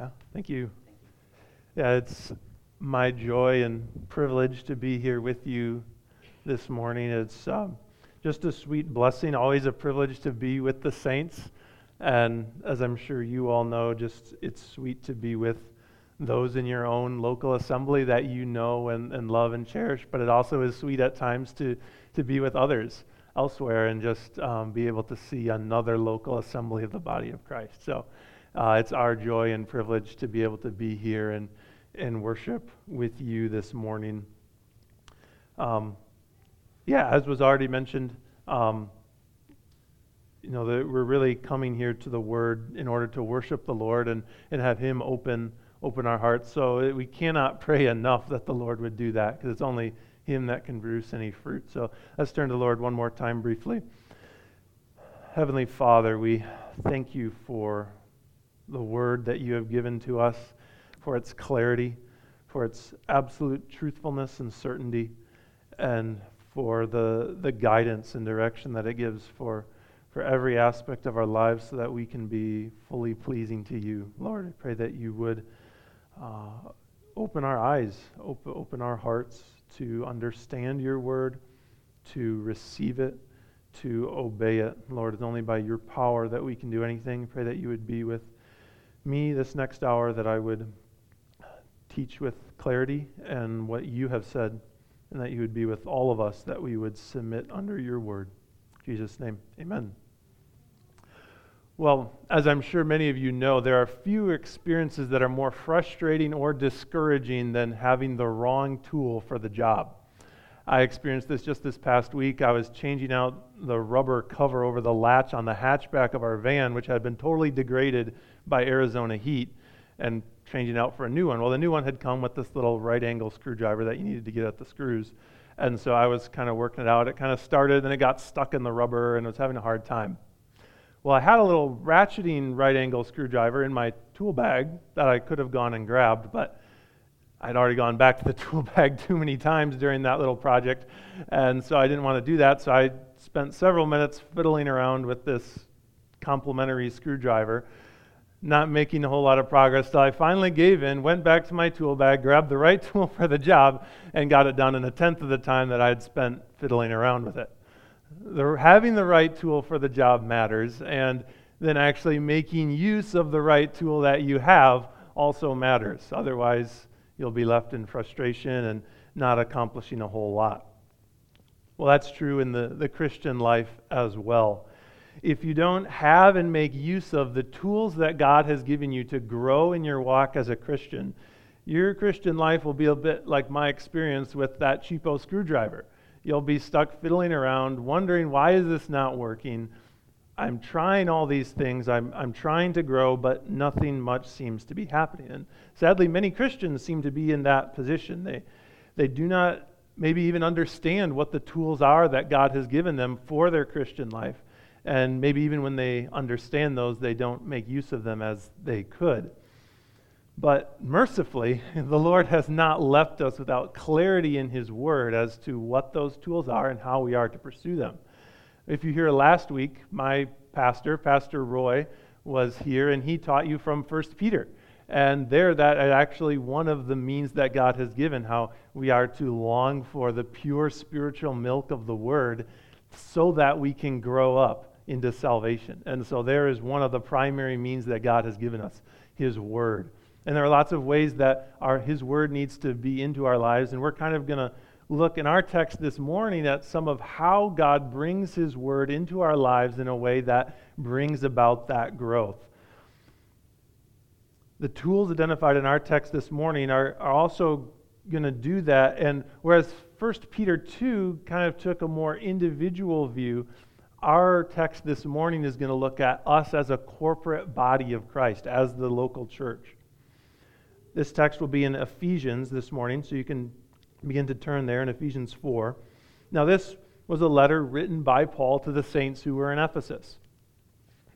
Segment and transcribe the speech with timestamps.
[0.00, 0.70] Yeah, thank you.
[1.74, 2.32] Yeah, it's
[2.78, 5.82] my joy and privilege to be here with you
[6.46, 7.10] this morning.
[7.10, 7.76] It's um,
[8.22, 11.50] just a sweet blessing, always a privilege to be with the saints.
[11.98, 15.56] And as I'm sure you all know, just it's sweet to be with
[16.20, 20.06] those in your own local assembly that you know and, and love and cherish.
[20.08, 21.76] But it also is sweet at times to,
[22.14, 23.02] to be with others
[23.36, 27.44] elsewhere and just um, be able to see another local assembly of the body of
[27.44, 27.84] Christ.
[27.84, 28.04] So
[28.54, 31.48] uh, it's our joy and privilege to be able to be here and,
[31.94, 34.24] and worship with you this morning.
[35.58, 35.96] Um,
[36.86, 38.16] yeah, as was already mentioned,
[38.46, 38.90] um,
[40.42, 44.08] you know, we're really coming here to the Word in order to worship the Lord
[44.08, 45.52] and, and have Him open
[45.82, 46.50] open our hearts.
[46.50, 50.46] So we cannot pray enough that the Lord would do that because it's only Him
[50.46, 51.70] that can produce any fruit.
[51.72, 53.82] So let's turn to the Lord one more time briefly.
[55.34, 56.44] Heavenly Father, we
[56.82, 57.88] thank you for
[58.68, 60.36] the word that you have given to us,
[61.00, 61.96] for its clarity,
[62.46, 65.10] for its absolute truthfulness and certainty,
[65.78, 66.20] and
[66.52, 69.66] for the, the guidance and direction that it gives for,
[70.10, 74.10] for every aspect of our lives so that we can be fully pleasing to you.
[74.18, 75.46] Lord, I pray that you would
[76.20, 76.70] uh,
[77.16, 79.42] open our eyes, open, open our hearts
[79.76, 81.38] to understand your word,
[82.12, 83.16] to receive it,
[83.82, 84.76] to obey it.
[84.88, 87.26] Lord, it's only by your power that we can do anything.
[87.26, 88.22] Pray that you would be with
[89.04, 90.72] me this next hour that I would
[91.88, 94.60] teach with clarity and what you have said,
[95.10, 97.98] and that you would be with all of us, that we would submit under your
[98.00, 98.30] word.
[98.86, 99.92] In Jesus' name, amen.
[101.76, 105.52] Well, as I'm sure many of you know, there are few experiences that are more
[105.52, 109.94] frustrating or discouraging than having the wrong tool for the job.
[110.70, 112.42] I experienced this just this past week.
[112.42, 116.36] I was changing out the rubber cover over the latch on the hatchback of our
[116.36, 118.14] van, which had been totally degraded
[118.46, 119.48] by Arizona heat,
[119.98, 121.40] and changing out for a new one.
[121.40, 124.26] Well, the new one had come with this little right angle screwdriver that you needed
[124.26, 125.14] to get at the screws.
[125.56, 127.08] And so I was kind of working it out.
[127.08, 129.56] It kind of started, and it got stuck in the rubber, and I was having
[129.56, 130.18] a hard time.
[131.02, 135.18] Well, I had a little ratcheting right angle screwdriver in my tool bag that I
[135.18, 136.60] could have gone and grabbed, but
[137.40, 140.86] I'd already gone back to the tool bag too many times during that little project,
[141.28, 142.60] and so I didn't want to do that.
[142.60, 145.60] So I spent several minutes fiddling around with this
[146.20, 147.64] complementary screwdriver,
[148.42, 149.92] not making a whole lot of progress.
[149.92, 153.06] So I finally gave in, went back to my tool bag, grabbed the right tool
[153.06, 155.88] for the job, and got it done in a tenth of the time that I
[155.88, 157.50] had spent fiddling around with it.
[158.20, 161.24] The, having the right tool for the job matters, and
[161.60, 166.00] then actually making use of the right tool that you have also matters.
[166.12, 166.87] Otherwise,
[167.18, 168.82] you'll be left in frustration and
[169.14, 170.66] not accomplishing a whole lot.
[171.76, 174.66] Well, that's true in the, the Christian life as well.
[175.22, 179.04] If you don't have and make use of the tools that God has given you
[179.04, 181.12] to grow in your walk as a Christian,
[181.64, 185.84] your Christian life will be a bit like my experience with that cheapo screwdriver.
[186.22, 189.68] You'll be stuck fiddling around, wondering, why is this not working?
[190.38, 191.88] I'm trying all these things.
[191.88, 195.30] I'm, I'm trying to grow, but nothing much seems to be happening.
[195.30, 198.22] And sadly, many Christians seem to be in that position.
[198.22, 198.42] They,
[198.94, 199.66] they do not
[199.96, 204.10] maybe even understand what the tools are that God has given them for their Christian
[204.10, 204.36] life.
[204.84, 208.84] And maybe even when they understand those, they don't make use of them as they
[208.84, 209.32] could.
[210.38, 215.58] But mercifully, the Lord has not left us without clarity in His Word as to
[215.58, 217.98] what those tools are and how we are to pursue them.
[218.68, 221.86] If you hear last week, my pastor, Pastor Roy,
[222.24, 224.46] was here and he taught you from 1 Peter.
[224.90, 228.90] And there, that is actually one of the means that God has given, how we
[228.90, 232.46] are to long for the pure spiritual milk of the Word
[232.94, 235.82] so that we can grow up into salvation.
[235.86, 238.82] And so, there is one of the primary means that God has given us
[239.14, 239.92] His Word.
[240.26, 243.38] And there are lots of ways that our, His Word needs to be into our
[243.38, 244.52] lives, and we're kind of going to
[244.90, 249.20] look in our text this morning at some of how God brings His Word into
[249.20, 252.46] our lives in a way that brings about that growth.
[254.60, 257.68] The tools identified in our text this morning are, are also
[258.10, 258.98] going to do that.
[258.98, 263.46] And whereas 1 Peter 2 kind of took a more individual view,
[264.02, 268.08] our text this morning is going to look at us as a corporate body of
[268.08, 269.76] Christ, as the local church.
[270.94, 273.52] This text will be in Ephesians this morning, so you can
[274.06, 275.76] begin to turn there in Ephesians 4.
[276.30, 280.18] Now, this was a letter written by Paul to the saints who were in Ephesus.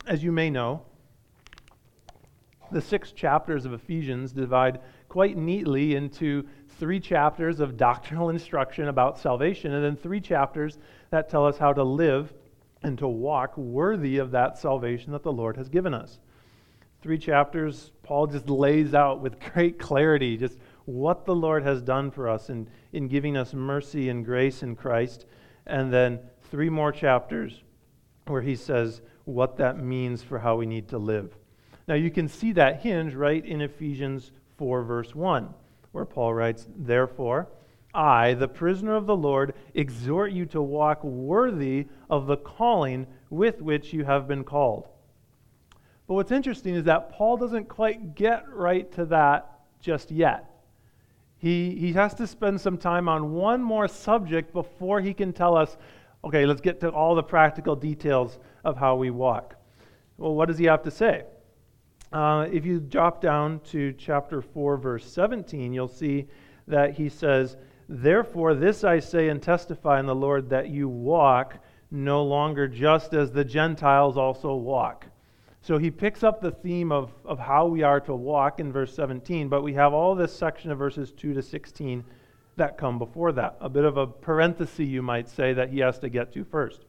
[0.06, 0.82] As you may know,
[2.72, 6.44] the six chapters of Ephesians divide quite neatly into
[6.78, 10.78] three chapters of doctrinal instruction about salvation, and then three chapters
[11.10, 12.32] that tell us how to live
[12.82, 16.18] and to walk worthy of that salvation that the Lord has given us.
[17.02, 22.10] three chapters, Paul just lays out with great clarity just what the Lord has done
[22.10, 25.26] for us in, in giving us mercy and grace in Christ.
[25.66, 26.20] And then
[26.50, 27.62] three more chapters
[28.26, 31.36] where he says what that means for how we need to live.
[31.88, 35.52] Now, you can see that hinge right in Ephesians 4, verse 1,
[35.92, 37.48] where Paul writes, Therefore,
[37.94, 43.60] I, the prisoner of the Lord, exhort you to walk worthy of the calling with
[43.60, 44.88] which you have been called.
[46.06, 50.51] But what's interesting is that Paul doesn't quite get right to that just yet.
[51.42, 55.56] He, he has to spend some time on one more subject before he can tell
[55.56, 55.76] us,
[56.22, 59.56] okay, let's get to all the practical details of how we walk.
[60.18, 61.24] Well, what does he have to say?
[62.12, 66.28] Uh, if you drop down to chapter 4, verse 17, you'll see
[66.68, 67.56] that he says,
[67.88, 71.58] Therefore, this I say and testify in the Lord that you walk
[71.90, 75.06] no longer just as the Gentiles also walk.
[75.62, 78.92] So he picks up the theme of, of how we are to walk in verse
[78.94, 82.04] 17, but we have all this section of verses 2 to 16
[82.56, 83.58] that come before that.
[83.60, 86.80] A bit of a parenthesis, you might say, that he has to get to first.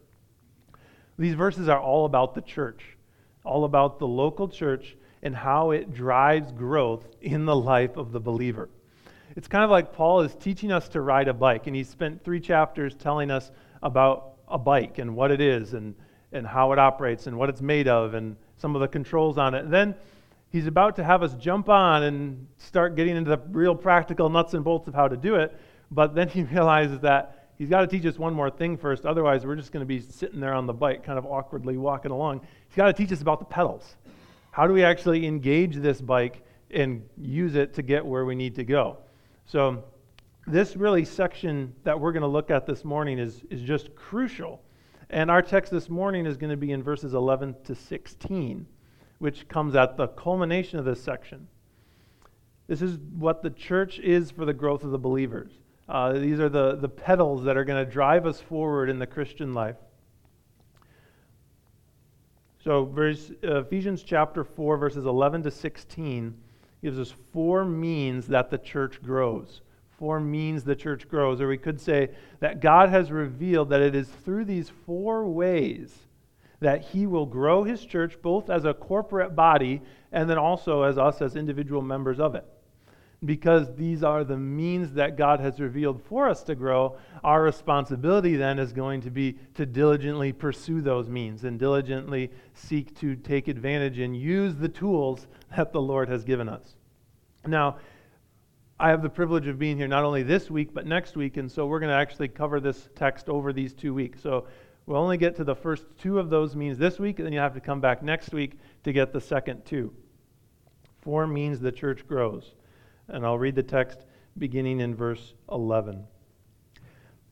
[1.20, 2.98] These verses are all about the church,
[3.46, 8.20] all about the local church and how it drives growth in the life of the
[8.20, 8.70] believer.
[9.36, 12.24] It's kind of like Paul is teaching us to ride a bike, and he spent
[12.24, 13.52] three chapters telling us
[13.84, 15.94] about a bike and what it is and,
[16.32, 19.54] and how it operates and what it's made of and some of the controls on
[19.54, 19.66] it.
[19.66, 19.96] And then
[20.50, 24.54] he's about to have us jump on and start getting into the real practical nuts
[24.54, 25.58] and bolts of how to do it.
[25.92, 29.06] But then he realizes that he's got to teach us one more thing first.
[29.06, 32.12] Otherwise, we're just going to be sitting there on the bike, kind of awkwardly walking
[32.12, 32.42] along.
[32.68, 33.96] He's got to teach us about the pedals.
[34.52, 38.56] How do we actually engage this bike and use it to get where we need
[38.56, 38.98] to go?
[39.46, 39.84] So,
[40.46, 44.62] this really section that we're going to look at this morning is, is just crucial.
[45.14, 48.66] And our text this morning is going to be in verses 11 to 16,
[49.20, 51.48] which comes at the culmination of this section.
[52.66, 55.52] This is what the church is for the growth of the believers.
[55.88, 59.06] Uh, these are the, the pedals that are going to drive us forward in the
[59.06, 59.76] Christian life.
[62.64, 66.34] So, verse, Ephesians chapter 4, verses 11 to 16
[66.82, 69.62] gives us four means that the church grows.
[70.04, 71.40] Four means the church grows.
[71.40, 72.10] Or we could say
[72.42, 75.98] that God has revealed that it is through these four ways
[76.60, 80.98] that He will grow His church, both as a corporate body and then also as
[80.98, 82.44] us as individual members of it.
[83.24, 88.36] Because these are the means that God has revealed for us to grow, our responsibility
[88.36, 93.48] then is going to be to diligently pursue those means and diligently seek to take
[93.48, 96.76] advantage and use the tools that the Lord has given us.
[97.48, 97.78] Now,
[98.80, 101.52] I have the privilege of being here not only this week, but next week, and
[101.52, 104.22] so we're going to actually cover this text over these two weeks.
[104.22, 104.48] So
[104.86, 107.40] we'll only get to the first two of those means this week, and then you
[107.40, 109.94] have to come back next week to get the second two.
[111.02, 112.56] Four means the church grows.
[113.08, 114.06] And I'll read the text
[114.38, 116.04] beginning in verse 11.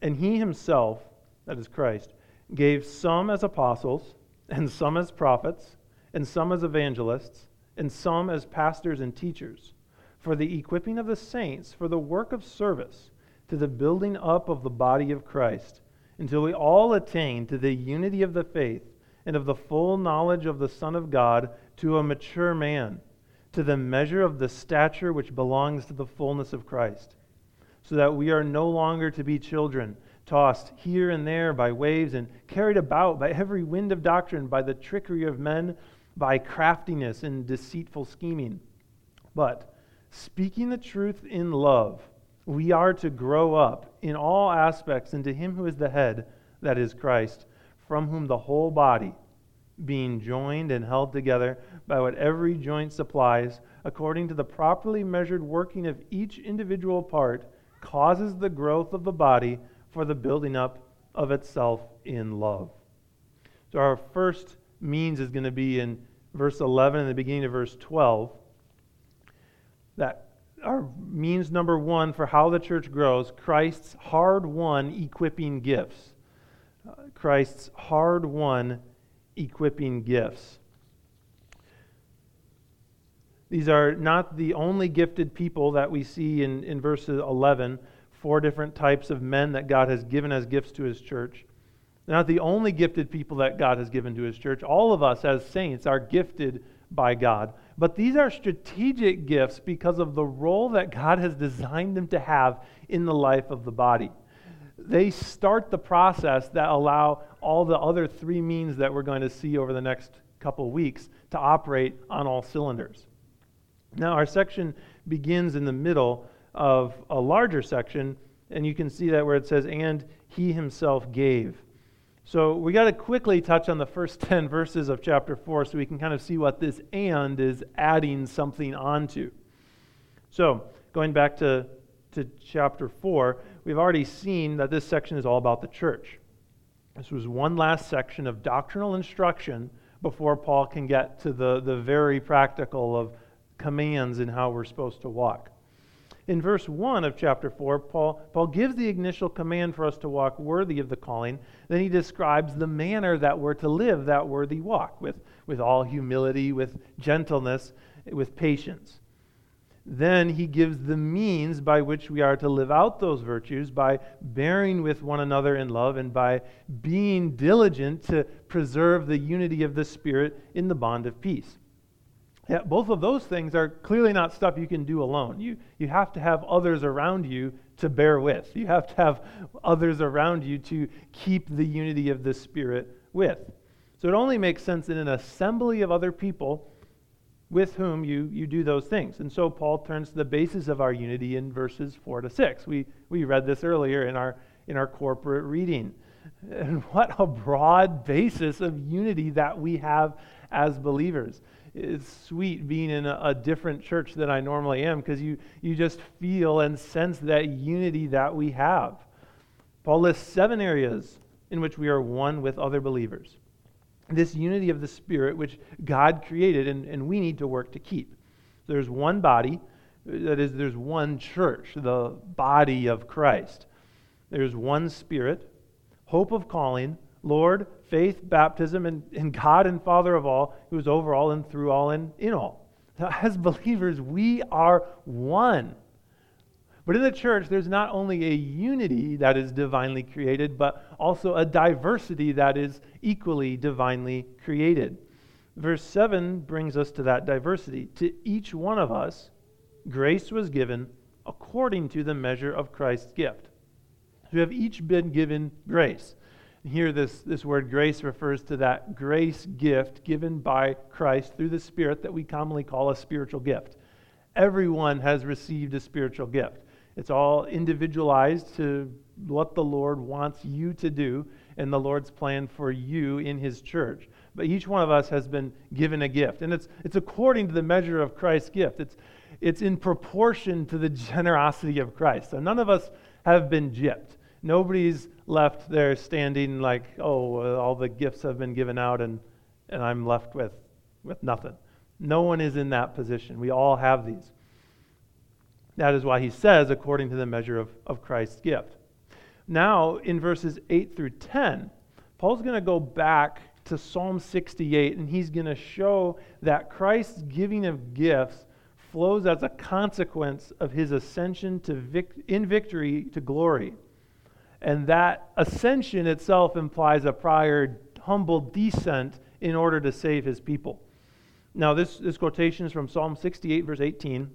[0.02, 1.00] And he himself,
[1.46, 2.14] that is Christ,
[2.54, 4.16] gave some as apostles,
[4.50, 5.78] and some as prophets,
[6.14, 7.48] and some as evangelists
[7.78, 9.74] and some as pastors and teachers,
[10.22, 13.12] for the equipping of the saints, for the work of service,
[13.48, 15.82] to the building up of the body of Christ,
[16.18, 18.84] until we all attain to the unity of the faith
[19.26, 23.02] and of the full knowledge of the Son of God, to a mature man,
[23.52, 27.16] to the measure of the stature which belongs to the fullness of Christ,
[27.84, 32.14] so that we are no longer to be children tossed here and there by waves
[32.14, 35.76] and carried about by every wind of doctrine, by the trickery of men
[36.16, 38.60] by craftiness and deceitful scheming.
[39.36, 39.71] But
[40.12, 42.02] speaking the truth in love,
[42.46, 46.28] we are to grow up in all aspects into Him who is the head,
[46.62, 47.46] that is Christ,
[47.88, 49.14] from whom the whole body,
[49.86, 55.42] being joined and held together by what every joint supplies, according to the properly measured
[55.42, 57.50] working of each individual part,
[57.80, 59.58] causes the growth of the body
[59.92, 60.80] for the building up
[61.16, 62.70] of itself in love.
[63.72, 67.52] So, our first means is going to be in verse 11 and the beginning of
[67.52, 68.32] verse 12.
[69.98, 70.28] That
[70.64, 76.14] our means number one for how the church grows Christ's hard won equipping gifts.
[76.88, 78.80] Uh, Christ's hard won
[79.36, 80.60] equipping gifts.
[83.50, 87.80] These are not the only gifted people that we see in, in verse 11,
[88.12, 91.46] four different types of men that God has given as gifts to his church.
[92.06, 94.64] They're not the only gifted people that God has given to his church.
[94.64, 97.54] All of us as saints are gifted by God.
[97.82, 102.20] But these are strategic gifts because of the role that God has designed them to
[102.20, 104.12] have in the life of the body.
[104.78, 109.32] They start the process that allow all the other three means that we're going to
[109.32, 113.08] see over the next couple weeks to operate on all cylinders.
[113.96, 114.76] Now, our section
[115.08, 118.16] begins in the middle of a larger section,
[118.52, 121.58] and you can see that where it says, and he himself gave.
[122.24, 125.78] So we got to quickly touch on the first 10 verses of chapter 4 so
[125.78, 129.32] we can kind of see what this and is adding something onto.
[130.30, 130.64] So,
[130.94, 131.66] going back to,
[132.14, 136.20] to chapter 4, we've already seen that this section is all about the church.
[136.96, 139.70] This was one last section of doctrinal instruction
[140.02, 143.14] before Paul can get to the, the very practical of
[143.58, 145.52] commands and how we're supposed to walk.
[146.28, 150.10] In verse 1 of chapter 4, Paul, Paul gives the initial command for us to
[150.10, 151.40] walk worthy of the calling.
[151.68, 155.16] Then he describes the manner that we're to live that worthy walk with,
[155.48, 157.74] with all humility, with gentleness,
[158.12, 159.00] with patience.
[159.86, 164.00] Then he gives the means by which we are to live out those virtues by
[164.22, 166.42] bearing with one another in love and by
[166.82, 171.58] being diligent to preserve the unity of the Spirit in the bond of peace.
[172.50, 175.40] Yeah, both of those things are clearly not stuff you can do alone.
[175.40, 178.56] You, you have to have others around you to bear with.
[178.56, 179.22] You have to have
[179.64, 183.40] others around you to keep the unity of the Spirit with.
[184.02, 186.68] So it only makes sense in an assembly of other people
[187.52, 189.20] with whom you, you do those things.
[189.20, 192.66] And so Paul turns to the basis of our unity in verses 4 to 6.
[192.66, 195.94] We, we read this earlier in our, in our corporate reading.
[196.50, 200.18] And what a broad basis of unity that we have
[200.52, 201.42] as believers
[201.74, 205.76] it's sweet being in a, a different church than I normally am because you, you
[205.76, 208.98] just feel and sense that unity that we have.
[209.84, 211.18] Paul lists seven areas
[211.50, 213.38] in which we are one with other believers.
[214.10, 217.80] This unity of the Spirit, which God created and, and we need to work to
[217.80, 218.16] keep.
[218.68, 219.62] There's one body,
[220.06, 223.68] that is, there's one church, the body of Christ.
[224.30, 225.50] There's one Spirit,
[226.06, 230.88] hope of calling, Lord, faith, baptism, and, and God and Father of all, who is
[230.88, 232.68] over all and through all and in all.
[233.00, 235.76] Now, as believers, we are one.
[236.86, 241.36] But in the church, there's not only a unity that is divinely created, but also
[241.36, 244.98] a diversity that is equally divinely created.
[245.58, 247.86] Verse 7 brings us to that diversity.
[247.96, 249.30] To each one of us,
[249.90, 250.88] grace was given
[251.26, 253.50] according to the measure of Christ's gift.
[254.32, 256.16] We have each been given grace.
[256.64, 261.60] Here, this, this word grace refers to that grace gift given by Christ through the
[261.60, 263.78] Spirit that we commonly call a spiritual gift.
[264.36, 266.60] Everyone has received a spiritual gift.
[266.96, 268.94] It's all individualized to
[269.26, 271.26] what the Lord wants you to do
[271.58, 274.08] and the Lord's plan for you in His church.
[274.36, 277.54] But each one of us has been given a gift, and it's, it's according to
[277.54, 278.80] the measure of Christ's gift.
[278.80, 278.98] It's,
[279.42, 282.30] it's in proportion to the generosity of Christ.
[282.30, 282.92] So none of us
[283.26, 284.18] have been gypped.
[284.44, 289.20] Nobody's left there standing like, oh, uh, all the gifts have been given out and,
[289.70, 290.54] and I'm left with,
[291.04, 291.54] with nothing.
[292.00, 293.40] No one is in that position.
[293.40, 294.32] We all have these.
[295.78, 298.76] That is why he says, according to the measure of, of Christ's gift.
[299.48, 301.70] Now, in verses 8 through 10,
[302.18, 307.22] Paul's going to go back to Psalm 68 and he's going to show that Christ's
[307.24, 308.46] giving of gifts
[308.92, 313.74] flows as a consequence of his ascension to vic- in victory to glory.
[314.62, 320.82] And that ascension itself implies a prior humble descent in order to save his people.
[321.54, 324.30] Now, this, this quotation is from Psalm 68, verse 18.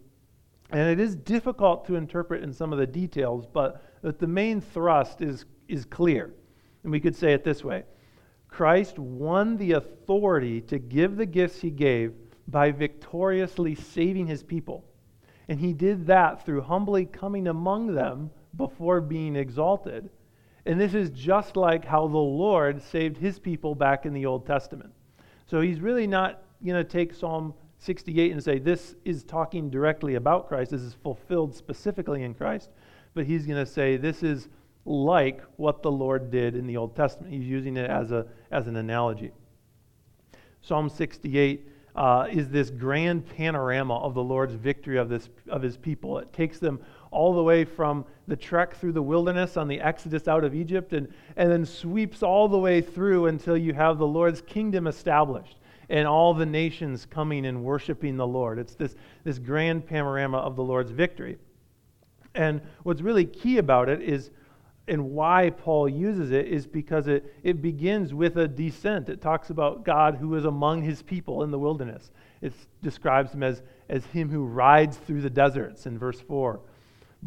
[0.70, 5.22] And it is difficult to interpret in some of the details, but the main thrust
[5.22, 6.34] is, is clear.
[6.82, 7.84] And we could say it this way
[8.48, 12.14] Christ won the authority to give the gifts he gave
[12.48, 14.84] by victoriously saving his people.
[15.48, 20.10] And he did that through humbly coming among them before being exalted.
[20.66, 24.44] And this is just like how the Lord saved his people back in the Old
[24.46, 24.92] Testament.
[25.46, 30.16] So he's really not going to take Psalm 68 and say this is talking directly
[30.16, 30.72] about Christ.
[30.72, 32.70] This is fulfilled specifically in Christ.
[33.14, 34.48] But he's going to say this is
[34.84, 37.32] like what the Lord did in the Old Testament.
[37.32, 39.30] He's using it as, a, as an analogy.
[40.62, 45.76] Psalm 68 uh, is this grand panorama of the Lord's victory of, this, of his
[45.76, 46.18] people.
[46.18, 46.80] It takes them
[47.16, 50.92] all the way from the trek through the wilderness on the exodus out of Egypt
[50.92, 55.56] and, and then sweeps all the way through until you have the Lord's kingdom established
[55.88, 58.58] and all the nations coming and worshiping the Lord.
[58.58, 58.94] It's this,
[59.24, 61.38] this grand panorama of the Lord's victory.
[62.34, 64.30] And what's really key about it is,
[64.88, 69.08] and why Paul uses it, is because it, it begins with a descent.
[69.08, 72.10] It talks about God who is among his people in the wilderness.
[72.42, 76.60] It describes him as, as him who rides through the deserts in verse 4.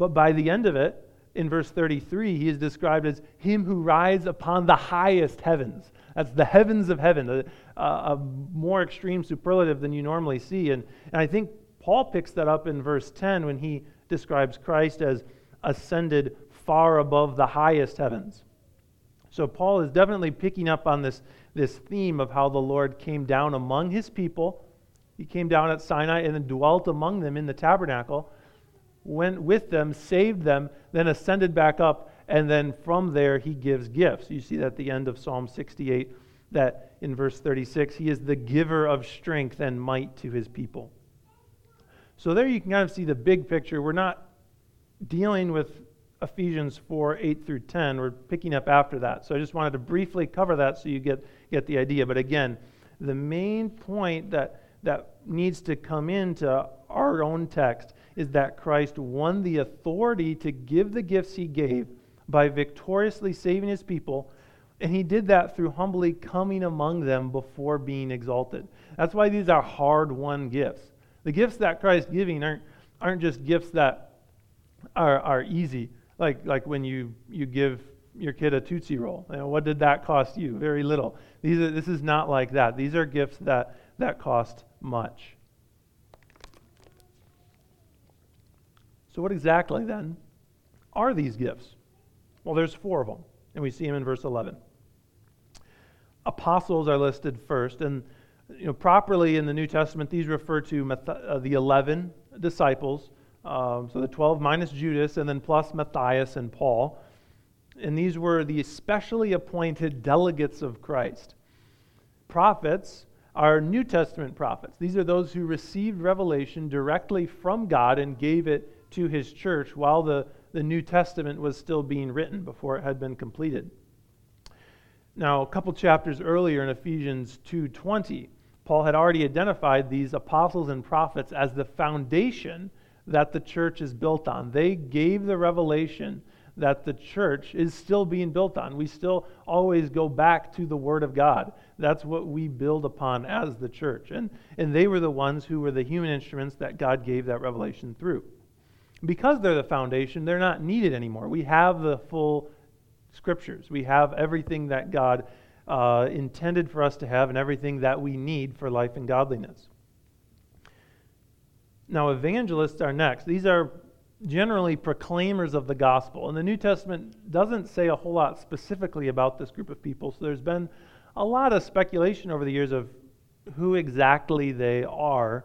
[0.00, 3.82] But by the end of it, in verse 33, he is described as him who
[3.82, 5.92] rides upon the highest heavens.
[6.14, 7.44] That's the heavens of heaven, a,
[7.76, 10.70] a, more extreme superlative than you normally see.
[10.70, 15.02] And, and I think Paul picks that up in verse 10 when he describes Christ
[15.02, 15.22] as
[15.64, 18.42] ascended far above the highest heavens.
[19.28, 21.20] So Paul is definitely picking up on this,
[21.52, 24.64] this theme of how the Lord came down among his people.
[25.18, 28.32] He came down at Sinai and then dwelt among them in the tabernacle
[29.04, 33.88] went with them, saved them, then ascended back up, and then from there he gives
[33.88, 34.30] gifts.
[34.30, 36.12] You see that at the end of Psalm 68,
[36.52, 40.90] that in verse 36, he is the giver of strength and might to his people.
[42.16, 43.80] So there you can kind of see the big picture.
[43.80, 44.28] We're not
[45.08, 45.80] dealing with
[46.22, 47.98] Ephesians 4 8 through 10.
[47.98, 49.24] We're picking up after that.
[49.24, 52.04] So I just wanted to briefly cover that so you get, get the idea.
[52.04, 52.58] But again,
[53.00, 58.98] the main point that, that needs to come into our own text is that Christ
[58.98, 61.86] won the authority to give the gifts he gave
[62.28, 64.30] by victoriously saving his people,
[64.80, 68.66] and he did that through humbly coming among them before being exalted.
[68.96, 70.82] That's why these are hard won gifts.
[71.24, 72.62] The gifts that Christ is giving aren't,
[73.00, 74.12] aren't just gifts that
[74.96, 77.82] are, are easy, like, like when you, you give
[78.14, 79.26] your kid a Tootsie Roll.
[79.30, 80.56] You know, what did that cost you?
[80.56, 81.16] Very little.
[81.42, 82.76] These are, this is not like that.
[82.76, 85.36] These are gifts that, that cost much.
[89.20, 90.16] So, what exactly then
[90.94, 91.74] are these gifts?
[92.42, 93.22] Well, there's four of them,
[93.54, 94.56] and we see them in verse 11.
[96.24, 98.02] Apostles are listed first, and
[98.48, 102.10] you know, properly in the New Testament, these refer to uh, the 11
[102.40, 103.10] disciples,
[103.44, 106.98] um, so the 12 minus Judas, and then plus Matthias and Paul.
[107.78, 111.34] And these were the specially appointed delegates of Christ.
[112.26, 113.04] Prophets
[113.36, 114.78] are New Testament prophets.
[114.78, 119.76] These are those who received revelation directly from God and gave it to his church
[119.76, 123.70] while the, the New Testament was still being written before it had been completed.
[125.16, 128.28] Now, a couple chapters earlier in Ephesians 2:20,
[128.64, 132.70] Paul had already identified these apostles and prophets as the foundation
[133.06, 134.50] that the church is built on.
[134.50, 136.22] They gave the revelation
[136.56, 138.76] that the church is still being built on.
[138.76, 141.52] We still always go back to the Word of God.
[141.78, 144.10] That's what we build upon as the church.
[144.10, 147.40] And, and they were the ones who were the human instruments that God gave that
[147.40, 148.24] revelation through
[149.04, 151.28] because they're the foundation, they're not needed anymore.
[151.28, 152.50] We have the full
[153.12, 155.26] scriptures, we have everything that God
[155.66, 159.68] uh, intended for us to have and everything that we need for life and godliness.
[161.88, 163.26] Now, evangelists are next.
[163.26, 163.72] These are
[164.26, 166.28] generally proclaimers of the gospel.
[166.28, 170.12] And the New Testament doesn't say a whole lot specifically about this group of people,
[170.12, 170.68] so there's been
[171.16, 172.88] a lot of speculation over the years of
[173.56, 175.44] who exactly they are.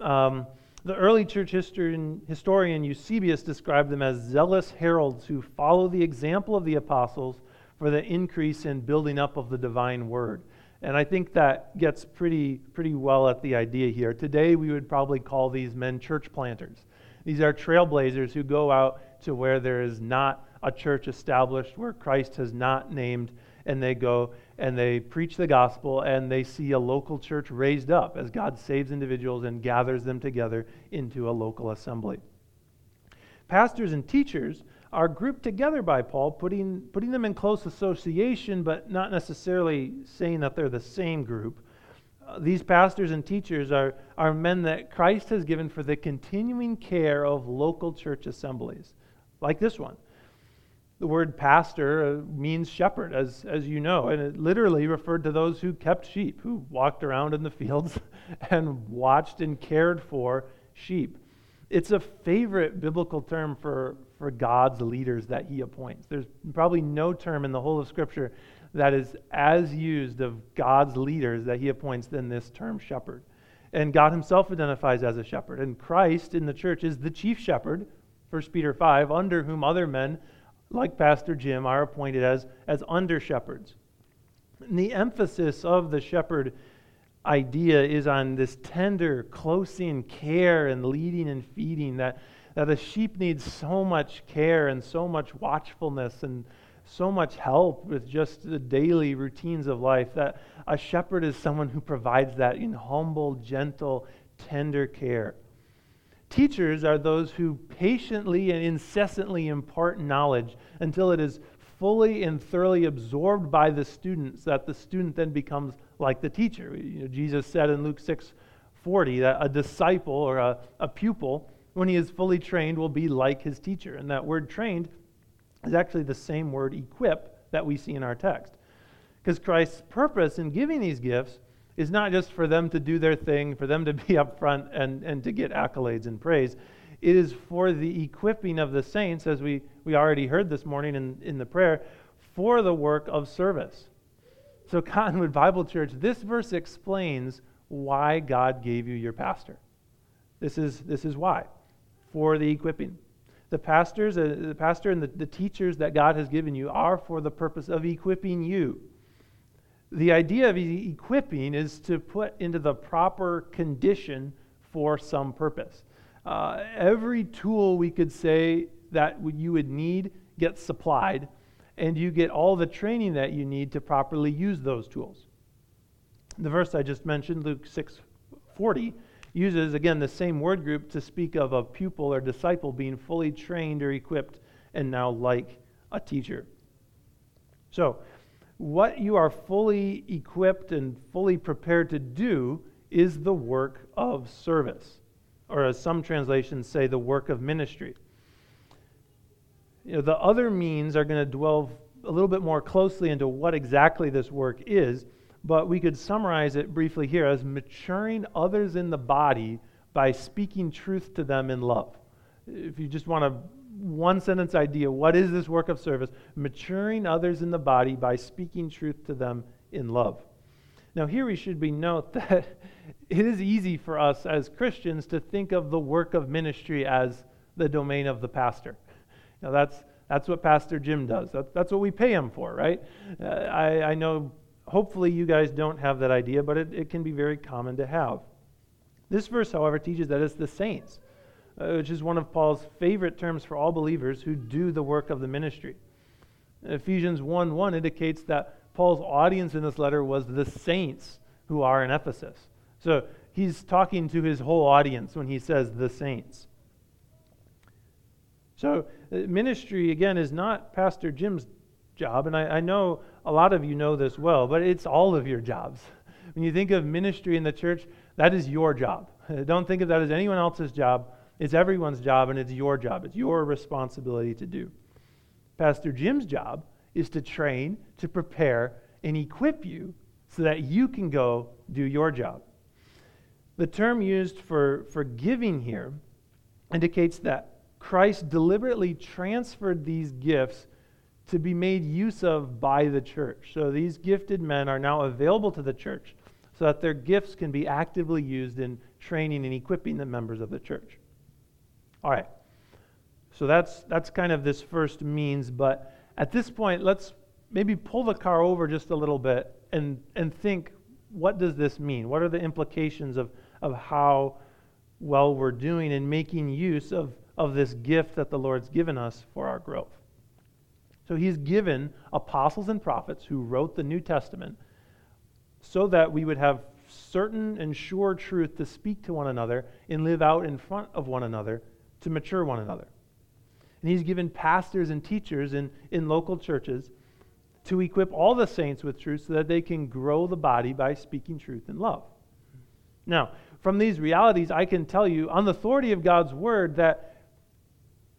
[0.00, 0.46] Um,
[0.84, 6.64] the early church historian, Eusebius described them as zealous heralds who follow the example of
[6.64, 7.40] the apostles
[7.78, 10.42] for the increase in building up of the divine word.
[10.82, 14.12] And I think that gets pretty, pretty well at the idea here.
[14.12, 16.84] Today, we would probably call these men church planters.
[17.24, 21.94] These are trailblazers who go out to where there is not a church established, where
[21.94, 23.32] Christ has not named,
[23.66, 27.90] and they go and they preach the gospel and they see a local church raised
[27.90, 32.18] up as God saves individuals and gathers them together into a local assembly.
[33.48, 38.90] Pastors and teachers are grouped together by Paul, putting, putting them in close association, but
[38.90, 41.60] not necessarily saying that they're the same group.
[42.26, 46.76] Uh, these pastors and teachers are, are men that Christ has given for the continuing
[46.76, 48.94] care of local church assemblies,
[49.40, 49.96] like this one.
[51.00, 55.32] The word pastor uh, means shepherd, as, as you know, and it literally referred to
[55.32, 57.98] those who kept sheep, who walked around in the fields
[58.50, 61.18] and watched and cared for sheep.
[61.68, 66.06] It's a favorite biblical term for, for God's leaders that he appoints.
[66.06, 68.32] There's probably no term in the whole of Scripture
[68.74, 73.24] that is as used of God's leaders that he appoints than this term shepherd.
[73.72, 75.58] And God himself identifies as a shepherd.
[75.58, 77.86] And Christ in the church is the chief shepherd,
[78.30, 80.18] 1 Peter 5, under whom other men
[80.74, 83.74] like Pastor Jim, are appointed as, as under shepherds.
[84.60, 86.54] And the emphasis of the shepherd
[87.26, 92.18] idea is on this tender, close in care and leading and feeding that,
[92.54, 96.44] that a sheep needs so much care and so much watchfulness and
[96.84, 101.68] so much help with just the daily routines of life that a shepherd is someone
[101.68, 104.06] who provides that in humble, gentle,
[104.36, 105.34] tender care.
[106.34, 111.38] Teachers are those who patiently and incessantly impart knowledge until it is
[111.78, 116.76] fully and thoroughly absorbed by the students that the student then becomes like the teacher.
[116.76, 118.32] You know, Jesus said in Luke 6
[118.82, 123.06] 40 that a disciple or a, a pupil, when he is fully trained, will be
[123.06, 123.94] like his teacher.
[123.94, 124.88] And that word trained
[125.64, 128.54] is actually the same word equip that we see in our text.
[129.22, 131.38] Because Christ's purpose in giving these gifts
[131.76, 134.66] is not just for them to do their thing, for them to be up front
[134.72, 136.56] and, and to get accolades and praise.
[137.02, 140.94] It is for the equipping of the saints, as we, we already heard this morning
[140.94, 141.82] in, in the prayer,
[142.34, 143.88] for the work of service.
[144.70, 149.58] So, Cottonwood Bible Church, this verse explains why God gave you your pastor.
[150.40, 151.44] This is, this is why,
[152.12, 152.96] for the equipping.
[153.50, 156.96] The pastors, uh, the pastor and the, the teachers that God has given you are
[156.96, 158.80] for the purpose of equipping you.
[159.94, 164.32] The idea of equipping is to put into the proper condition
[164.72, 165.84] for some purpose.
[166.26, 171.28] Uh, every tool we could say that you would need gets supplied,
[171.78, 175.26] and you get all the training that you need to properly use those tools.
[176.38, 178.94] The verse I just mentioned, Luke 6:40,
[179.32, 183.30] uses again the same word group to speak of a pupil or disciple being fully
[183.30, 184.40] trained or equipped
[184.74, 185.60] and now like
[185.92, 186.46] a teacher.
[187.70, 187.98] So,
[188.58, 195.00] what you are fully equipped and fully prepared to do is the work of service,
[195.48, 197.94] or as some translations say, the work of ministry.
[199.84, 201.72] You know, the other means are going to dwell
[202.04, 205.06] a little bit more closely into what exactly this work is,
[205.42, 209.58] but we could summarize it briefly here as maturing others in the body
[209.92, 211.96] by speaking truth to them in love.
[212.46, 213.34] If you just want a
[213.84, 216.10] one sentence idea, what is this work of service?
[216.36, 220.22] Maturing others in the body by speaking truth to them in love.
[220.94, 222.46] Now, here we should be note that
[223.10, 227.24] it is easy for us as Christians to think of the work of ministry as
[227.58, 228.76] the domain of the pastor.
[229.42, 231.30] Now, that's, that's what Pastor Jim does.
[231.32, 232.82] That, that's what we pay him for, right?
[233.22, 234.32] Uh, I, I know
[234.66, 237.86] hopefully you guys don't have that idea, but it, it can be very common to
[237.86, 238.20] have.
[239.10, 240.98] This verse, however, teaches that it's the saints,
[241.60, 245.10] uh, which is one of Paul's favorite terms for all believers who do the work
[245.10, 245.76] of the ministry.
[246.64, 251.84] Ephesians 1 1 indicates that Paul's audience in this letter was the saints who are
[251.84, 252.36] in Ephesus.
[252.80, 256.48] So he's talking to his whole audience when he says the saints.
[258.56, 261.46] So, uh, ministry, again, is not Pastor Jim's
[261.96, 265.14] job, and I, I know a lot of you know this well, but it's all
[265.14, 265.80] of your jobs.
[266.32, 267.86] When you think of ministry in the church,
[268.16, 269.08] that is your job.
[269.44, 271.12] Don't think of that as anyone else's job.
[271.38, 273.04] It's everyone's job, and it's your job.
[273.04, 274.70] It's your responsibility to do.
[275.58, 279.94] Pastor Jim's job is to train, to prepare, and equip you
[280.28, 282.42] so that you can go do your job.
[283.56, 285.92] The term used for, for giving here
[286.72, 290.66] indicates that Christ deliberately transferred these gifts
[291.28, 293.52] to be made use of by the church.
[293.54, 296.14] So these gifted men are now available to the church
[296.58, 300.50] so that their gifts can be actively used in training and equipping the members of
[300.50, 300.98] the church.
[302.04, 302.26] All right.
[303.32, 307.14] So that's that's kind of this first means, but at this point let's
[307.50, 310.72] maybe pull the car over just a little bit and and think
[311.10, 312.08] what does this mean?
[312.08, 313.30] What are the implications of
[313.62, 314.36] of how
[315.00, 319.24] well we're doing in making use of of this gift that the Lord's given us
[319.32, 319.96] for our growth?
[321.08, 324.58] So he's given apostles and prophets who wrote the New Testament
[325.60, 330.04] so that we would have certain and sure truth to speak to one another and
[330.04, 331.62] live out in front of one another
[332.04, 332.86] to mature one another.
[333.82, 336.90] And he's given pastors and teachers in, in local churches
[337.64, 340.94] to equip all the saints with truth so that they can grow the body by
[340.94, 342.02] speaking truth in love.
[343.06, 347.16] Now, from these realities, I can tell you on the authority of God's word that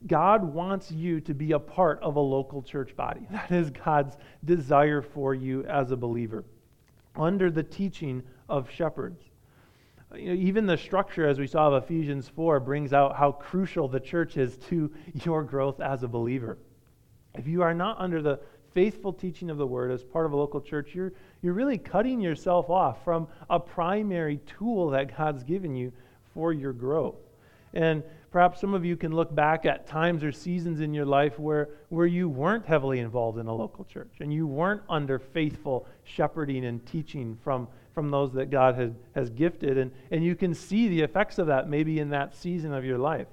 [0.07, 3.27] God wants you to be a part of a local church body.
[3.31, 6.43] That is God's desire for you as a believer,
[7.15, 9.21] under the teaching of shepherds.
[10.11, 13.31] Uh, you know, even the structure, as we saw of Ephesians 4, brings out how
[13.31, 14.91] crucial the church is to
[15.23, 16.57] your growth as a believer.
[17.35, 18.39] If you are not under the
[18.73, 22.19] faithful teaching of the word as part of a local church, you're, you're really cutting
[22.19, 25.91] yourself off from a primary tool that God's given you
[26.33, 27.15] for your growth.
[27.73, 31.39] And perhaps some of you can look back at times or seasons in your life
[31.39, 35.87] where, where you weren't heavily involved in a local church and you weren't under faithful
[36.03, 39.79] shepherding and teaching from, from those that God has, has gifted.
[39.79, 42.99] And, and you can see the effects of that maybe in that season of your
[42.99, 43.27] life.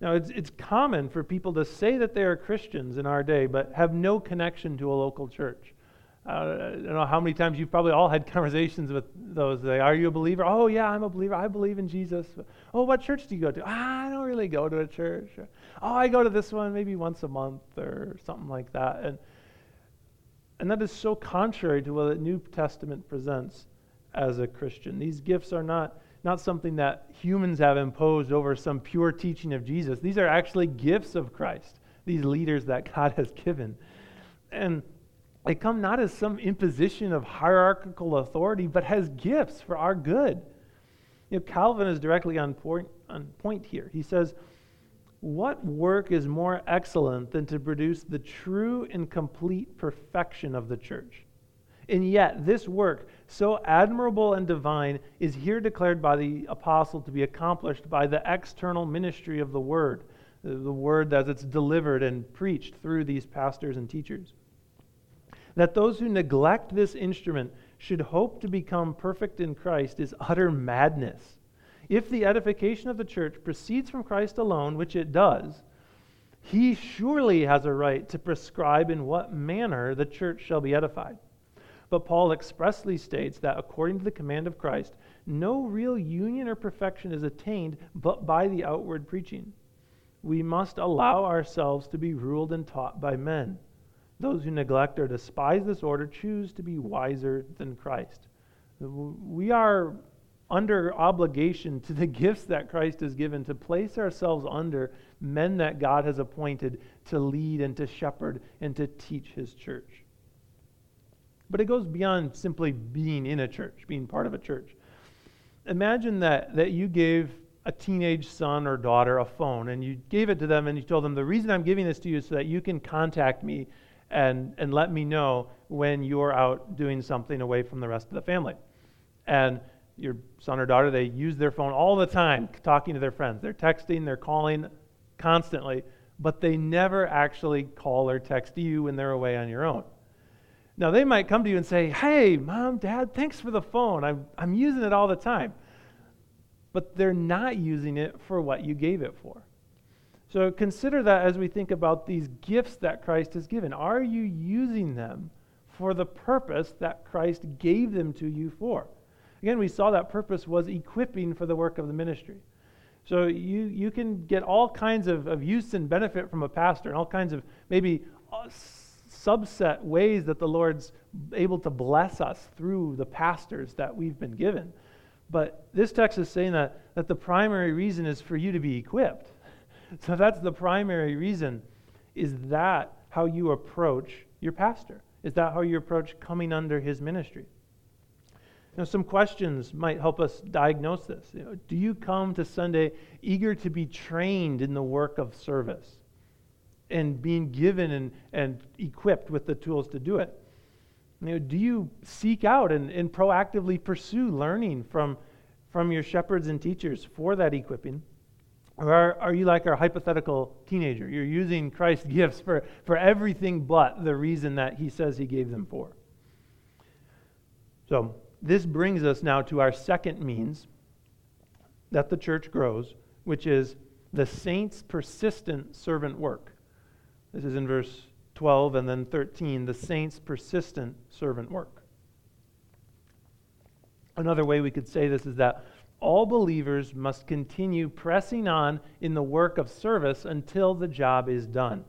[0.00, 3.44] Now, it's, it's common for people to say that they are Christians in our day,
[3.44, 5.74] but have no connection to a local church.
[6.26, 9.60] Uh, I don't know how many times you've probably all had conversations with those.
[9.60, 10.44] They, are you a believer?
[10.44, 11.34] Oh, yeah, I'm a believer.
[11.34, 12.26] I believe in Jesus.
[12.72, 13.62] Oh, what church do you go to?
[13.66, 15.30] Ah, I don't really go to a church.
[15.82, 19.00] Oh, I go to this one maybe once a month or something like that.
[19.02, 19.18] And,
[20.60, 23.66] and that is so contrary to what the New Testament presents
[24.14, 24.98] as a Christian.
[24.98, 29.64] These gifts are not not something that humans have imposed over some pure teaching of
[29.64, 30.00] Jesus.
[30.00, 33.74] These are actually gifts of Christ, these leaders that God has given.
[34.52, 34.82] And
[35.46, 40.42] they come not as some imposition of hierarchical authority, but as gifts for our good.
[41.30, 43.88] You know, Calvin is directly on point, on point here.
[43.92, 44.34] He says,
[45.20, 50.78] What work is more excellent than to produce the true and complete perfection of the
[50.78, 51.24] church?
[51.90, 57.10] And yet, this work, so admirable and divine, is here declared by the apostle to
[57.10, 60.04] be accomplished by the external ministry of the word,
[60.42, 64.32] the word as it's delivered and preached through these pastors and teachers.
[65.56, 70.50] That those who neglect this instrument should hope to become perfect in Christ is utter
[70.50, 71.36] madness.
[71.90, 75.60] If the edification of the church proceeds from Christ alone, which it does,
[76.40, 81.18] he surely has a right to prescribe in what manner the church shall be edified.
[81.90, 84.94] But Paul expressly states that according to the command of Christ,
[85.26, 89.52] no real union or perfection is attained but by the outward preaching.
[90.22, 93.58] We must allow ourselves to be ruled and taught by men.
[94.20, 98.28] Those who neglect or despise this order choose to be wiser than Christ.
[98.78, 99.96] We are
[100.50, 105.78] under obligation to the gifts that Christ has given to place ourselves under men that
[105.78, 110.04] God has appointed to lead and to shepherd and to teach his church.
[111.50, 114.76] But it goes beyond simply being in a church, being part of a church.
[115.66, 117.30] Imagine that, that you gave
[117.66, 120.84] a teenage son or daughter a phone and you gave it to them and you
[120.84, 123.42] told them, The reason I'm giving this to you is so that you can contact
[123.42, 123.66] me
[124.10, 128.14] and, and let me know when you're out doing something away from the rest of
[128.14, 128.54] the family.
[129.26, 129.60] And
[130.00, 133.40] your son or daughter, they use their phone all the time talking to their friends.
[133.42, 134.66] They're texting, they're calling
[135.18, 135.84] constantly,
[136.18, 139.84] but they never actually call or text you when they're away on your own.
[140.76, 144.02] Now, they might come to you and say, Hey, mom, dad, thanks for the phone.
[144.02, 145.52] I'm, I'm using it all the time.
[146.72, 149.42] But they're not using it for what you gave it for.
[150.32, 153.72] So consider that as we think about these gifts that Christ has given.
[153.72, 155.30] Are you using them
[155.76, 158.86] for the purpose that Christ gave them to you for?
[159.42, 162.36] Again, we saw that purpose was equipping for the work of the ministry.
[163.06, 166.90] So you, you can get all kinds of, of use and benefit from a pastor
[166.90, 168.48] and all kinds of maybe uh,
[169.10, 170.92] subset ways that the Lord's
[171.32, 174.72] able to bless us through the pastors that we've been given.
[175.30, 178.76] But this text is saying that, that the primary reason is for you to be
[178.76, 179.30] equipped.
[180.06, 181.62] So that's the primary reason.
[182.14, 185.02] Is that how you approach your pastor?
[185.24, 187.46] Is that how you approach coming under his ministry?
[188.76, 191.30] Now, some questions might help us diagnose this.
[191.34, 195.34] You know, do you come to Sunday eager to be trained in the work of
[195.34, 196.00] service?
[196.90, 200.36] and being given and, and equipped with the tools to do it?
[201.22, 205.16] You know, do you seek out and, and proactively pursue learning from,
[205.70, 208.02] from your shepherds and teachers for that equipping?
[208.76, 211.08] Or are, are you like our hypothetical teenager?
[211.08, 215.50] You're using Christ's gifts for, for everything but the reason that he says he gave
[215.50, 215.90] them for.
[217.88, 220.66] So, this brings us now to our second means
[221.92, 223.76] that the church grows, which is
[224.12, 226.56] the saints' persistent servant work.
[227.32, 231.82] This is in verse 12 and then 13, the saints' persistent servant work.
[234.16, 235.64] Another way we could say this is that
[236.00, 241.46] all believers must continue pressing on in the work of service until the job is
[241.46, 241.84] done.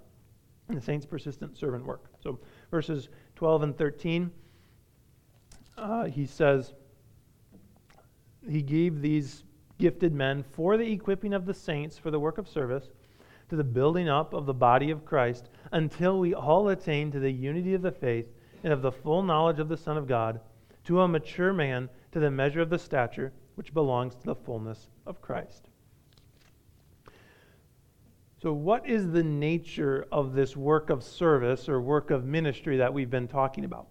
[0.70, 2.06] The saints' persistent servant work.
[2.22, 4.32] So, verses 12 and 13,
[5.82, 6.74] uh, he says,
[8.48, 9.44] He gave these
[9.80, 12.89] gifted men for the equipping of the saints for the work of service
[13.50, 17.32] to the building up of the body of Christ until we all attain to the
[17.32, 18.28] unity of the faith
[18.63, 20.39] and of the full knowledge of the Son of God,
[20.86, 24.88] to a mature man, to the measure of the stature which belongs to the fullness
[25.06, 25.67] of Christ.
[28.41, 32.94] So, what is the nature of this work of service or work of ministry that
[32.94, 33.88] we've been talking about?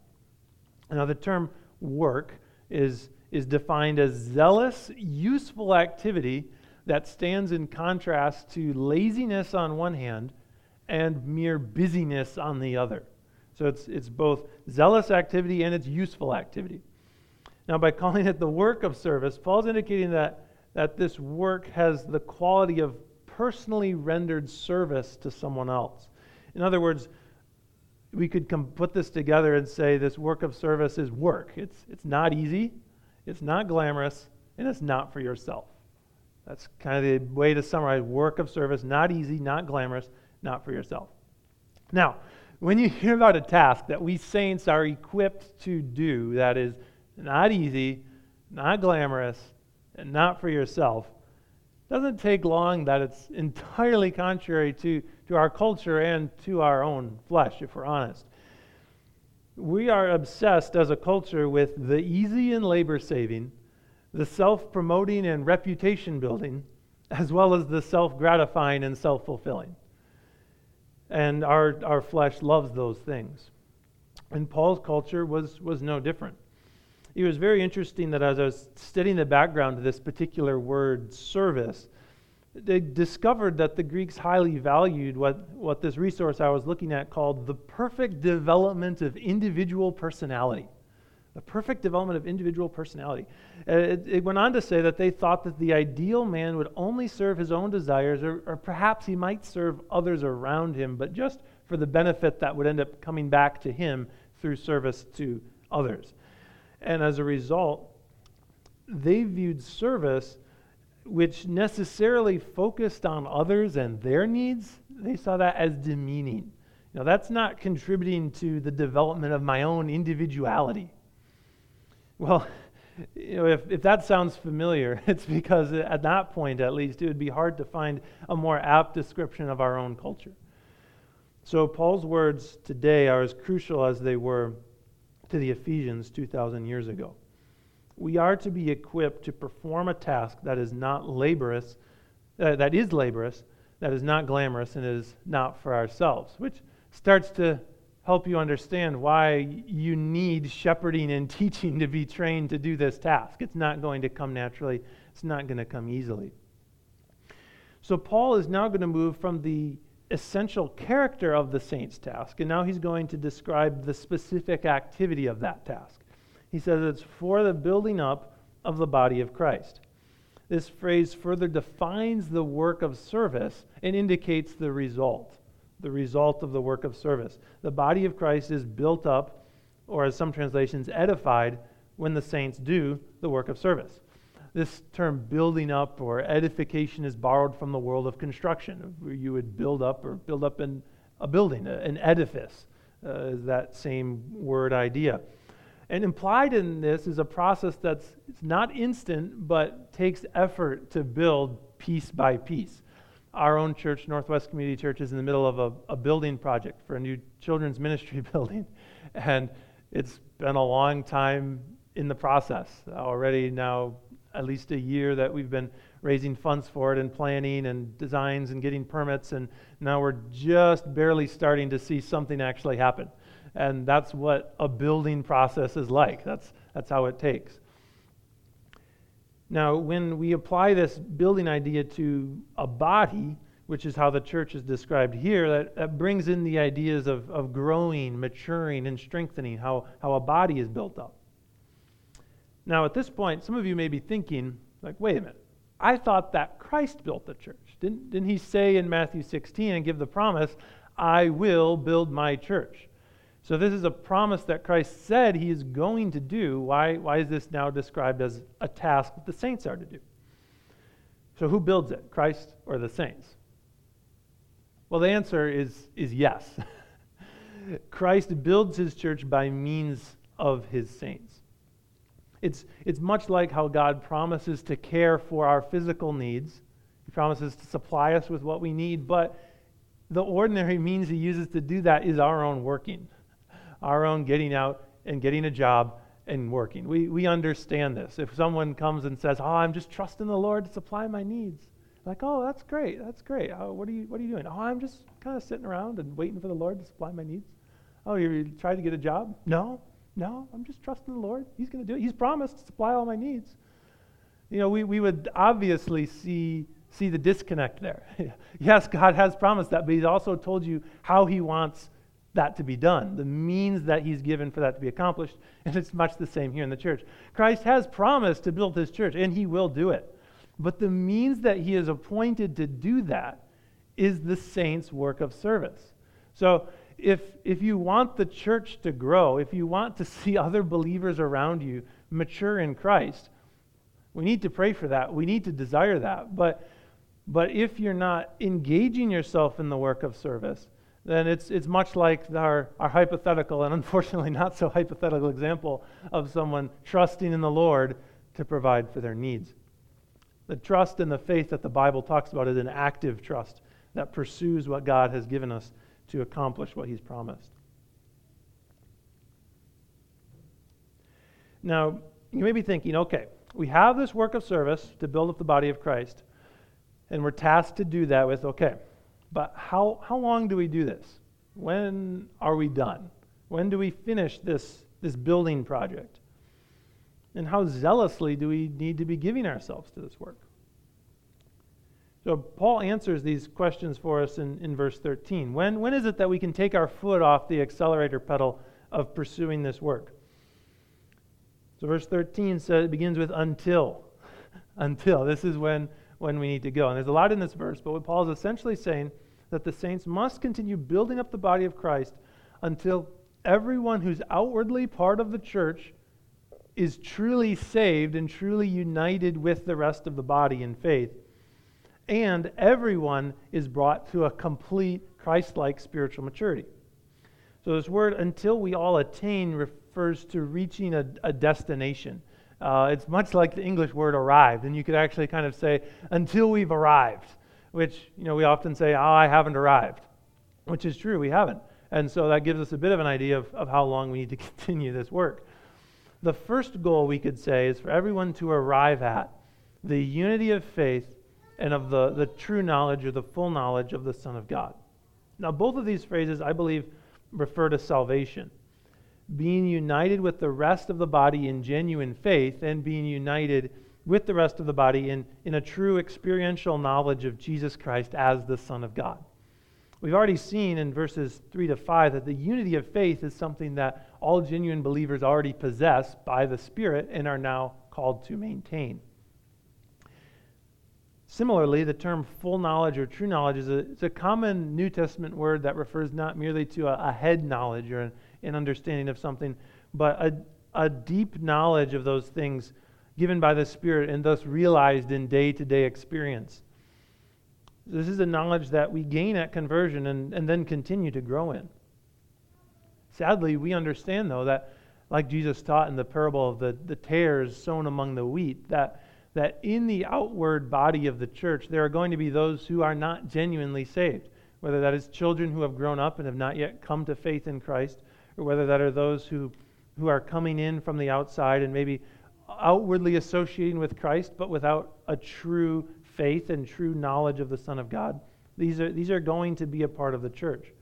[0.90, 6.44] Now, the term work is, is defined as zealous, useful activity
[6.86, 10.32] that stands in contrast to laziness on one hand
[10.88, 13.04] and mere busyness on the other.
[13.56, 16.80] So it's, it's both zealous activity and it's useful activity.
[17.68, 22.04] Now, by calling it the work of service, Paul's indicating that, that this work has
[22.04, 26.08] the quality of personally rendered service to someone else.
[26.54, 27.08] In other words,
[28.12, 31.53] we could come, put this together and say this work of service is work.
[31.57, 32.73] It's, it's not easy,
[33.27, 35.66] it's not glamorous, and it's not for yourself.
[36.46, 38.83] That's kind of the way to summarize work of service.
[38.83, 40.11] Not easy, not glamorous,
[40.42, 41.09] not for yourself.
[41.92, 42.16] Now,
[42.59, 46.75] when you hear about a task that we saints are equipped to do that is
[47.16, 48.05] not easy,
[48.51, 49.38] not glamorous,
[49.94, 51.09] and not for yourself,
[51.88, 57.16] doesn't take long that it's entirely contrary to, to our culture and to our own
[57.28, 58.26] flesh, if we're honest.
[59.54, 63.52] We are obsessed as a culture with the easy and labor saving,
[64.12, 66.64] the self promoting and reputation building,
[67.12, 69.76] as well as the self gratifying and self fulfilling.
[71.10, 73.52] And our, our flesh loves those things.
[74.32, 76.36] And Paul's culture was, was no different.
[77.14, 81.14] It was very interesting that as I was studying the background to this particular word,
[81.14, 81.86] service,
[82.54, 87.08] they discovered that the Greeks highly valued what, what this resource I was looking at
[87.08, 90.68] called the perfect development of individual personality.
[91.34, 93.24] The perfect development of individual personality.
[93.68, 96.72] Uh, it, it, went on to say that they thought that the ideal man would
[96.74, 101.12] only serve his own desires, or, or perhaps he might serve others around him, but
[101.12, 104.08] just for the benefit that would end up coming back to him
[104.40, 106.14] through service to others.
[106.82, 107.96] And as a result,
[108.88, 110.36] they viewed service,
[111.11, 116.53] which necessarily focused on others and their needs, they saw that as demeaning.
[116.94, 120.92] You know, that's not contributing to the development of my own individuality.
[122.18, 122.46] Well,
[123.16, 127.07] you know, if, if that sounds familiar, it's because at that point, at least, it
[127.07, 130.33] would be hard to find a more apt description of our own culture.
[131.42, 134.55] So, Paul's words today are as crucial as they were
[135.31, 137.14] to the Ephesians 2,000 years ago.
[138.00, 141.76] We are to be equipped to perform a task that is not laborious,
[142.40, 143.44] uh, that is laborious,
[143.80, 147.60] that is not glamorous, and is not for ourselves, which starts to
[148.04, 149.36] help you understand why
[149.66, 153.42] you need shepherding and teaching to be trained to do this task.
[153.42, 154.80] It's not going to come naturally,
[155.12, 156.32] it's not going to come easily.
[157.82, 159.76] So, Paul is now going to move from the
[160.10, 165.26] essential character of the saint's task, and now he's going to describe the specific activity
[165.26, 165.99] of that task.
[166.50, 169.80] He says it's for the building up of the body of Christ.
[170.48, 175.38] This phrase further defines the work of service and indicates the result,
[175.78, 177.38] the result of the work of service.
[177.62, 179.46] The body of Christ is built up,
[179.86, 181.58] or as some translations, edified,
[181.96, 184.00] when the saints do the work of service.
[184.52, 189.32] This term building up or edification is borrowed from the world of construction, where you
[189.32, 190.60] would build up or build up
[191.20, 192.66] a building, an edifice,
[193.06, 195.20] uh, is that same word idea.
[195.90, 201.03] And implied in this is a process that's it's not instant, but takes effort to
[201.03, 202.83] build piece by piece.
[203.35, 206.81] Our own church, Northwest Community Church, is in the middle of a, a building project
[206.87, 208.66] for a new children's ministry building.
[209.16, 209.50] And
[209.90, 211.61] it's been a long time
[211.96, 212.70] in the process.
[212.88, 213.96] Already now
[214.33, 215.68] at least a year that we've been
[216.03, 219.48] raising funds for it and planning and designs and getting permits, and
[219.81, 223.09] now we're just barely starting to see something actually happen.
[223.54, 226.24] And that's what a building process is like.
[226.24, 227.58] That's, that's how it takes.
[229.48, 233.36] Now, when we apply this building idea to a body,
[233.66, 237.28] which is how the church is described here, that, that brings in the ideas of,
[237.30, 241.16] of growing, maturing, and strengthening, how, how a body is built up.
[242.66, 245.44] Now, at this point, some of you may be thinking, like, wait a minute.
[245.80, 247.76] I thought that Christ built the church.
[247.80, 250.54] Didn't, didn't he say in Matthew 16 and give the promise,
[250.96, 252.89] I will build my church?
[253.42, 256.61] So, this is a promise that Christ said he is going to do.
[256.61, 259.98] Why, why is this now described as a task that the saints are to do?
[261.38, 263.26] So, who builds it, Christ or the saints?
[264.90, 266.48] Well, the answer is, is yes.
[267.90, 271.35] Christ builds his church by means of his saints.
[272.42, 276.61] It's, it's much like how God promises to care for our physical needs.
[277.05, 279.38] He promises to supply us with what we need, but
[280.11, 283.07] the ordinary means He uses to do that is our own working,
[283.82, 286.86] our own getting out and getting a job and working.
[286.86, 288.18] We, we understand this.
[288.18, 291.68] If someone comes and says, Oh, I'm just trusting the Lord to supply my needs,
[292.06, 293.50] like, oh, that's great, that's great.
[293.50, 294.46] Oh, what, are you, what are you doing?
[294.46, 297.22] Oh, I'm just kind of sitting around and waiting for the Lord to supply my
[297.22, 297.48] needs.
[298.06, 299.36] Oh, you tried to get a job?
[299.44, 299.80] No.
[300.16, 301.46] No, I'm just trusting the Lord.
[301.56, 302.02] He's going to do it.
[302.02, 303.56] He's promised to supply all my needs.
[304.48, 308.02] You know, we, we would obviously see, see the disconnect there.
[308.58, 311.90] yes, God has promised that, but He's also told you how He wants
[312.35, 315.37] that to be done, the means that He's given for that to be accomplished.
[315.64, 317.02] And it's much the same here in the church.
[317.35, 320.16] Christ has promised to build His church, and He will do it.
[320.58, 323.44] But the means that He has appointed to do that
[323.96, 325.92] is the saints' work of service.
[326.35, 330.62] So if, if you want the church to grow, if you want to see other
[330.62, 333.28] believers around you mature in Christ,
[334.14, 335.12] we need to pray for that.
[335.12, 336.35] We need to desire that.
[336.35, 336.68] But,
[337.26, 340.66] but if you're not engaging yourself in the work of service,
[341.05, 346.31] then it's, it's much like our, our hypothetical and unfortunately not so hypothetical example of
[346.31, 347.96] someone trusting in the Lord
[348.35, 349.55] to provide for their needs.
[350.46, 353.63] The trust and the faith that the Bible talks about is an active trust
[353.94, 355.73] that pursues what God has given us
[356.09, 357.51] to accomplish what He's promised.
[361.63, 361.98] Now,
[362.33, 365.44] you may be thinking, okay, we have this work of service to build up the
[365.44, 366.23] body of Christ,
[367.11, 368.75] and we're tasked to do that with, okay,
[369.33, 371.20] but how, how long do we do this?
[371.54, 373.10] When are we done?
[373.48, 376.20] When do we finish this, this building project?
[377.35, 380.38] And how zealously do we need to be giving ourselves to this work?
[382.24, 385.52] So Paul answers these questions for us in, in verse 13.
[385.52, 388.60] When, when is it that we can take our foot off the accelerator pedal
[388.92, 390.14] of pursuing this work?
[391.81, 394.04] So verse 13 says it begins with until.
[394.76, 395.24] until.
[395.24, 396.88] This is when, when we need to go.
[396.88, 399.10] And there's a lot in this verse, but what Paul is essentially saying
[399.51, 402.15] that the saints must continue building up the body of Christ
[402.63, 403.09] until
[403.44, 405.92] everyone who's outwardly part of the church
[406.77, 411.11] is truly saved and truly united with the rest of the body in faith.
[412.09, 416.65] And everyone is brought to a complete Christ like spiritual maturity.
[417.65, 422.23] So, this word, until we all attain, refers to reaching a, a destination.
[422.61, 425.81] Uh, it's much like the English word arrived, and you could actually kind of say,
[426.11, 427.29] until we've arrived,
[427.73, 430.00] which, you know, we often say, oh, I haven't arrived,
[430.64, 431.60] which is true, we haven't.
[431.90, 434.21] And so that gives us a bit of an idea of, of how long we
[434.21, 435.46] need to continue this work.
[436.23, 439.31] The first goal we could say is for everyone to arrive at
[439.83, 441.16] the unity of faith
[441.58, 444.75] and of the, the true knowledge or the full knowledge of the Son of God.
[445.38, 446.85] Now, both of these phrases, I believe,
[447.33, 448.50] refer to salvation
[449.37, 453.71] being united with the rest of the body in genuine faith and being united
[454.07, 458.15] with the rest of the body in, in a true experiential knowledge of Jesus Christ
[458.15, 459.23] as the Son of God.
[460.01, 463.75] We've already seen in verses 3 to 5 that the unity of faith is something
[463.75, 469.01] that all genuine believers already possess by the Spirit and are now called to maintain.
[471.27, 475.63] Similarly, the term full knowledge or true knowledge is a, a common New Testament word
[475.63, 479.57] that refers not merely to a, a head knowledge or an an understanding of something,
[479.94, 480.37] but a,
[480.75, 482.73] a deep knowledge of those things
[483.19, 486.63] given by the Spirit and thus realized in day to day experience.
[487.87, 491.52] This is a knowledge that we gain at conversion and, and then continue to grow
[491.52, 491.69] in.
[493.13, 494.75] Sadly, we understand, though, that
[495.11, 499.04] like Jesus taught in the parable of the, the tares sown among the wheat, that,
[499.35, 502.83] that in the outward body of the church, there are going to be those who
[502.83, 504.29] are not genuinely saved,
[504.61, 507.48] whether that is children who have grown up and have not yet come to faith
[507.48, 507.98] in Christ,
[508.37, 509.50] or whether that are those who,
[509.98, 512.00] who are coming in from the outside and maybe
[512.59, 517.79] outwardly associating with Christ, but without a true faith and true knowledge of the Son
[517.79, 518.21] of God.
[518.57, 520.73] These are, these are going to be a part of the church.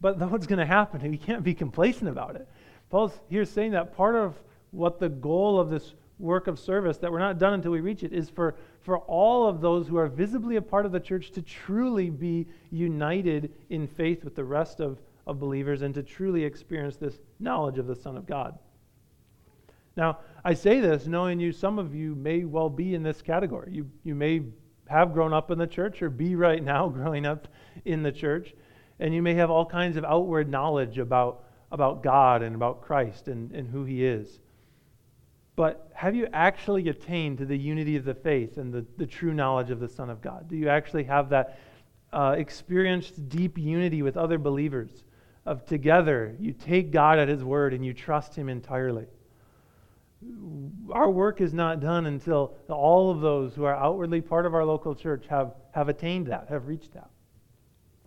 [0.00, 1.08] But what's going to happen?
[1.10, 2.48] We can't be complacent about it.
[2.90, 4.34] Paul's here saying that part of
[4.70, 8.02] what the goal of this work of service, that we're not done until we reach
[8.02, 11.30] it, is for, for all of those who are visibly a part of the church
[11.32, 16.44] to truly be united in faith with the rest of of believers and to truly
[16.44, 18.58] experience this knowledge of the Son of God.
[19.96, 23.72] Now, I say this knowing you, some of you may well be in this category.
[23.72, 24.42] You, you may
[24.88, 27.48] have grown up in the church or be right now growing up
[27.84, 28.54] in the church,
[29.00, 33.28] and you may have all kinds of outward knowledge about, about God and about Christ
[33.28, 34.40] and, and who He is.
[35.56, 39.32] But have you actually attained to the unity of the faith and the, the true
[39.32, 40.48] knowledge of the Son of God?
[40.48, 41.58] Do you actually have that
[42.12, 45.04] uh, experienced deep unity with other believers?
[45.46, 49.06] of together you take God at His word and you trust Him entirely.
[50.92, 54.64] Our work is not done until all of those who are outwardly part of our
[54.64, 57.10] local church have, have attained that, have reached that.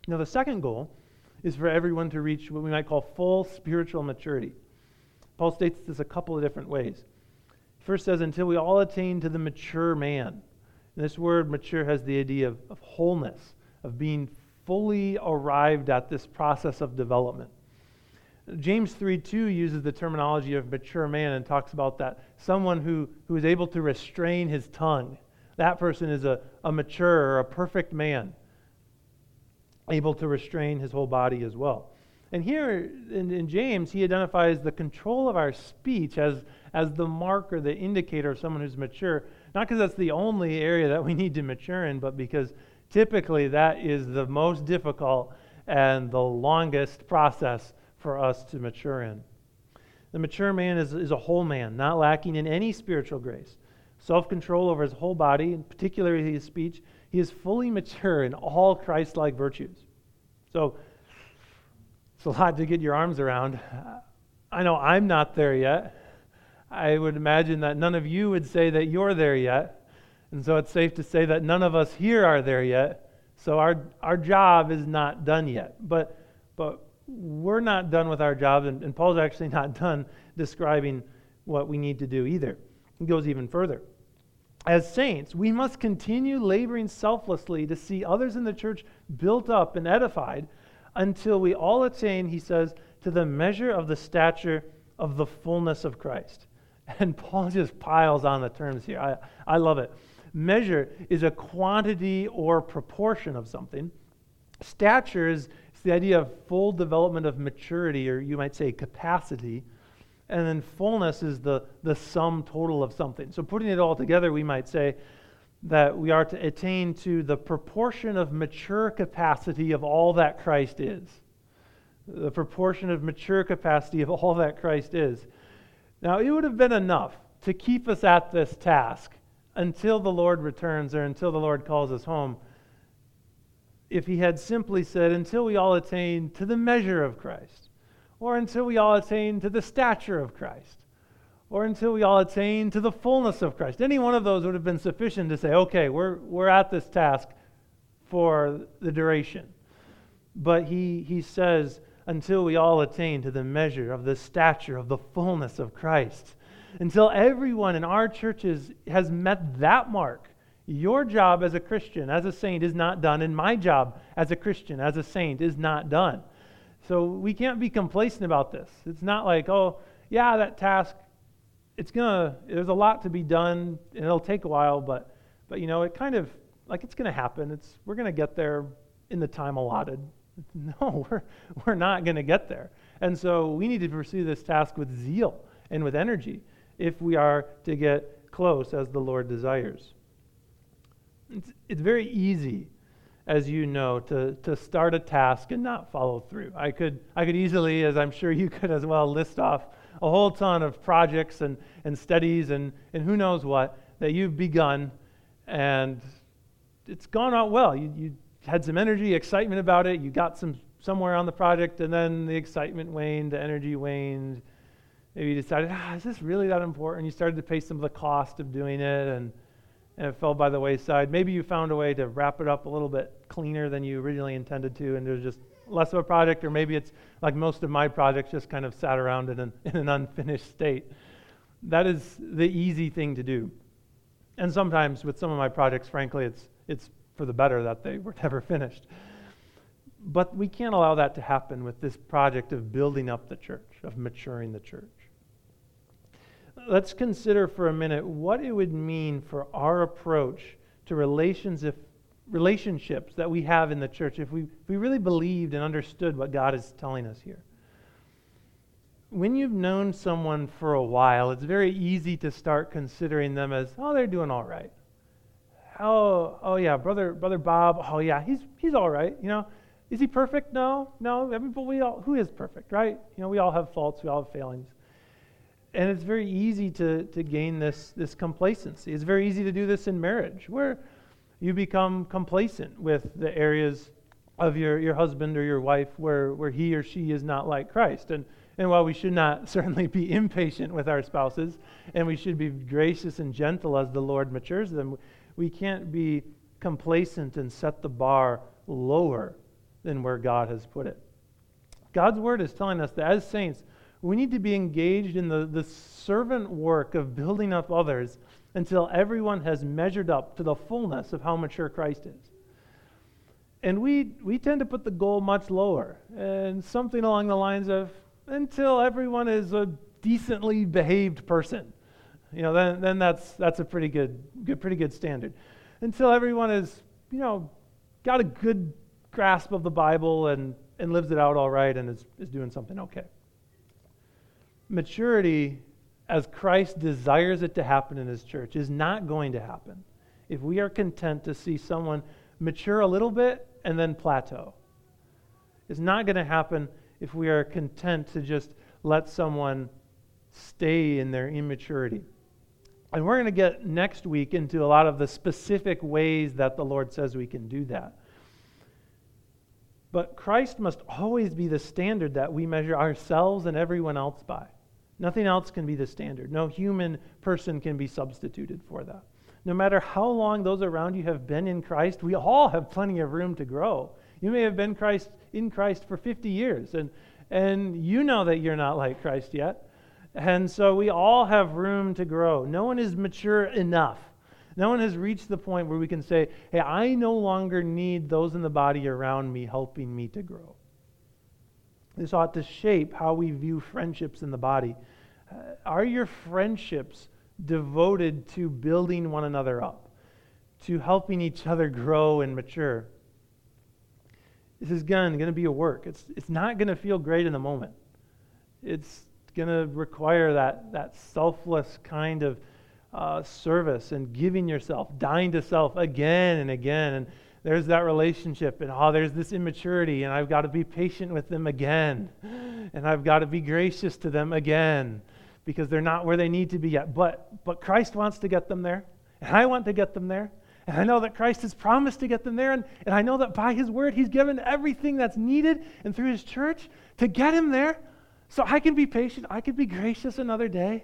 [0.08, 0.90] Now, the second goal
[1.44, 4.54] is for everyone to reach what we might call full spiritual maturity.
[5.38, 7.06] Paul states this a couple of different ways.
[7.80, 10.28] First says, until we all attain to the mature man.
[10.28, 13.54] And this word mature has the idea of, of wholeness,
[13.84, 14.30] of being
[14.66, 17.50] fully arrived at this process of development.
[18.58, 23.10] James 3 2 uses the terminology of mature man and talks about that someone who,
[23.28, 25.18] who is able to restrain his tongue.
[25.58, 28.34] That person is a, a mature or a perfect man,
[29.90, 31.92] able to restrain his whole body as well.
[32.32, 36.44] And here in, in James, he identifies the control of our speech as,
[36.74, 39.26] as the marker, the indicator of someone who's mature,
[39.56, 42.54] not because that's the only area that we need to mature in, but because
[42.90, 45.34] Typically, that is the most difficult
[45.68, 49.24] and the longest process for us to mature in.
[50.12, 53.58] The mature man is, is a whole man, not lacking in any spiritual grace,
[54.00, 56.82] self control over his whole body, and particularly his speech.
[57.12, 59.78] He is fully mature in all Christ like virtues.
[60.52, 60.78] So,
[62.16, 63.60] it's a lot to get your arms around.
[64.52, 65.96] I know I'm not there yet.
[66.72, 69.88] I would imagine that none of you would say that you're there yet.
[70.32, 73.12] And so it's safe to say that none of us here are there yet.
[73.38, 75.76] So our, our job is not done yet.
[75.88, 76.20] But,
[76.56, 80.06] but we're not done with our job, and, and Paul's actually not done
[80.38, 81.04] describing
[81.46, 82.58] what we need to do either.
[83.00, 83.82] He goes even further.
[84.68, 88.84] As saints, we must continue laboring selflessly to see others in the church
[89.18, 90.48] built up and edified
[90.96, 94.66] until we all attain, he says, to the measure of the stature
[94.98, 96.46] of the fullness of Christ.
[97.00, 99.00] And Paul just piles on the terms here.
[99.00, 99.92] I, I love it.
[100.34, 103.92] Measure is a quantity or proportion of something.
[104.62, 105.50] Stature is
[105.84, 109.64] the idea of full development of maturity, or you might say capacity.
[110.30, 113.32] And then fullness is the, the sum total of something.
[113.32, 114.96] So putting it all together, we might say
[115.64, 120.80] that we are to attain to the proportion of mature capacity of all that Christ
[120.80, 121.08] is.
[122.08, 125.28] The proportion of mature capacity of all that Christ is.
[126.02, 129.12] Now, it would have been enough to keep us at this task
[129.56, 132.38] until the Lord returns or until the Lord calls us home
[133.90, 137.70] if he had simply said, until we all attain to the measure of Christ,
[138.20, 140.84] or until we all attain to the stature of Christ,
[141.50, 143.82] or until we all attain to the fullness of Christ.
[143.82, 146.88] Any one of those would have been sufficient to say, okay, we're, we're at this
[146.88, 147.30] task
[148.06, 149.48] for the duration.
[150.36, 154.88] But he, he says, until we all attain to the measure of the stature of
[154.88, 156.36] the fullness of Christ.
[156.80, 160.29] Until everyone in our churches has met that mark
[160.70, 164.30] your job as a Christian, as a saint, is not done, and my job as
[164.30, 166.22] a Christian, as a saint, is not done.
[166.88, 168.70] So we can't be complacent about this.
[168.86, 169.78] It's not like, oh,
[170.10, 170.96] yeah, that task,
[171.76, 175.16] it's gonna, there's a lot to be done, and it'll take a while, but,
[175.48, 176.30] but you know, it kind of,
[176.68, 177.50] like it's gonna happen.
[177.50, 178.66] It's, we're gonna get there
[179.10, 180.00] in the time allotted.
[180.54, 181.24] No, we're,
[181.66, 182.70] we're not gonna get there.
[183.02, 186.40] And so we need to pursue this task with zeal and with energy
[186.78, 189.96] if we are to get close as the Lord desires.
[191.32, 192.68] It's, it's very easy,
[193.28, 196.52] as you know, to, to start a task and not follow through.
[196.56, 199.68] I could, I could easily, as I'm sure you could as well, list off
[200.02, 204.38] a whole ton of projects and, and studies and, and who knows what that you've
[204.38, 204.92] begun
[205.48, 206.02] and
[206.88, 207.76] it's gone out well.
[207.76, 208.16] You, you
[208.46, 212.26] had some energy, excitement about it, you got some somewhere on the project, and then
[212.26, 214.42] the excitement waned, the energy waned.
[215.16, 217.06] Maybe you decided, ah, is this really that important?
[217.06, 219.34] You started to pay some of the cost of doing it, and
[220.00, 221.12] and it fell by the wayside.
[221.12, 224.00] Maybe you found a way to wrap it up a little bit cleaner than you
[224.00, 227.64] originally intended to, and there's just less of a project, or maybe it's like most
[227.64, 230.86] of my projects just kind of sat around in an, in an unfinished state.
[231.64, 233.52] That is the easy thing to do.
[234.38, 237.98] And sometimes with some of my projects, frankly, it's, it's for the better that they
[237.98, 238.88] were never finished.
[240.02, 243.82] But we can't allow that to happen with this project of building up the church,
[243.84, 244.99] of maturing the church
[246.68, 251.76] let's consider for a minute what it would mean for our approach to relations if,
[252.30, 256.16] relationships that we have in the church if we, if we really believed and understood
[256.16, 257.44] what God is telling us here.
[259.10, 263.74] When you've known someone for a while, it's very easy to start considering them as,
[263.80, 264.72] oh, they're doing all right.
[265.80, 267.84] Oh, oh yeah, brother, brother Bob.
[267.90, 269.16] Oh yeah, he's he's all right.
[269.22, 269.48] You know,
[269.90, 270.52] is he perfect?
[270.54, 271.34] No, no.
[271.34, 272.98] I mean, but we all who is perfect, right?
[273.16, 274.04] You know, we all have faults.
[274.04, 274.68] We all have failings
[275.74, 278.94] and it's very easy to, to gain this, this complacency.
[278.94, 280.80] It's very easy to do this in marriage, where
[281.40, 283.92] you become complacent with the areas
[284.40, 287.72] of your, your husband or your wife where, where he or she is not like
[287.72, 288.12] Christ.
[288.12, 288.26] And,
[288.58, 291.58] and while we should not certainly be impatient with our spouses,
[291.94, 294.98] and we should be gracious and gentle as the Lord matures them,
[295.36, 296.24] we can't be
[296.60, 299.36] complacent and set the bar lower
[299.84, 301.00] than where God has put it.
[301.94, 303.64] God's word is telling us that as saints,
[304.02, 308.18] we need to be engaged in the, the servant work of building up others
[308.56, 312.32] until everyone has measured up to the fullness of how mature Christ is.
[313.62, 317.68] And we, we tend to put the goal much lower, and something along the lines
[317.68, 317.92] of
[318.28, 319.66] until everyone is a
[320.02, 321.74] decently behaved person.
[322.32, 325.34] You know, then, then that's, that's a pretty good, good, pretty good standard.
[325.82, 327.50] Until everyone is, you know,
[328.04, 328.72] got a good
[329.12, 332.52] grasp of the Bible and, and lives it out all right and is, is doing
[332.52, 333.04] something okay
[334.70, 335.60] maturity,
[336.08, 339.84] as Christ desires it to happen in his church, is not going to happen
[340.30, 342.04] if we are content to see someone
[342.40, 344.54] mature a little bit and then plateau.
[345.68, 348.54] It's not going to happen if we are content to just
[348.84, 349.70] let someone
[350.32, 352.02] stay in their immaturity.
[352.92, 356.58] And we're going to get next week into a lot of the specific ways that
[356.58, 357.96] the Lord says we can do that.
[359.92, 364.46] But Christ must always be the standard that we measure ourselves and everyone else by.
[365.00, 366.32] Nothing else can be the standard.
[366.32, 369.04] No human person can be substituted for that.
[369.46, 373.00] no matter how long those around you have been in Christ, we all have plenty
[373.00, 373.92] of room to grow.
[374.22, 376.90] You may have been Christ in Christ for 50 years, and,
[377.32, 379.70] and you know that you're not like Christ yet.
[380.14, 382.44] And so we all have room to grow.
[382.44, 384.00] No one is mature enough.
[384.58, 388.10] No one has reached the point where we can say, hey, I no longer need
[388.10, 390.56] those in the body around me helping me to grow.
[391.96, 394.76] This ought to shape how we view friendships in the body.
[395.32, 397.08] Uh, are your friendships
[397.46, 399.90] devoted to building one another up,
[400.66, 402.86] to helping each other grow and mature?
[404.60, 405.84] This is going to be a work.
[405.86, 407.72] It's, it's not going to feel great in the moment.
[408.62, 409.06] It's
[409.36, 412.38] going to require that, that selfless kind of
[412.94, 416.94] uh, service and giving yourself, dying to self again and again.
[416.96, 417.08] And
[417.44, 421.30] there's that relationship, and oh, there's this immaturity, and I've got to be patient with
[421.30, 422.10] them again.
[422.74, 425.02] And I've got to be gracious to them again
[425.46, 426.94] because they're not where they need to be yet.
[426.94, 428.86] But, but Christ wants to get them there,
[429.22, 430.32] and I want to get them there.
[430.70, 432.52] And I know that Christ has promised to get them there.
[432.52, 436.12] And, and I know that by His word, He's given everything that's needed and through
[436.12, 437.80] His church to get Him there.
[438.30, 439.26] So I can be patient.
[439.32, 440.84] I can be gracious another day.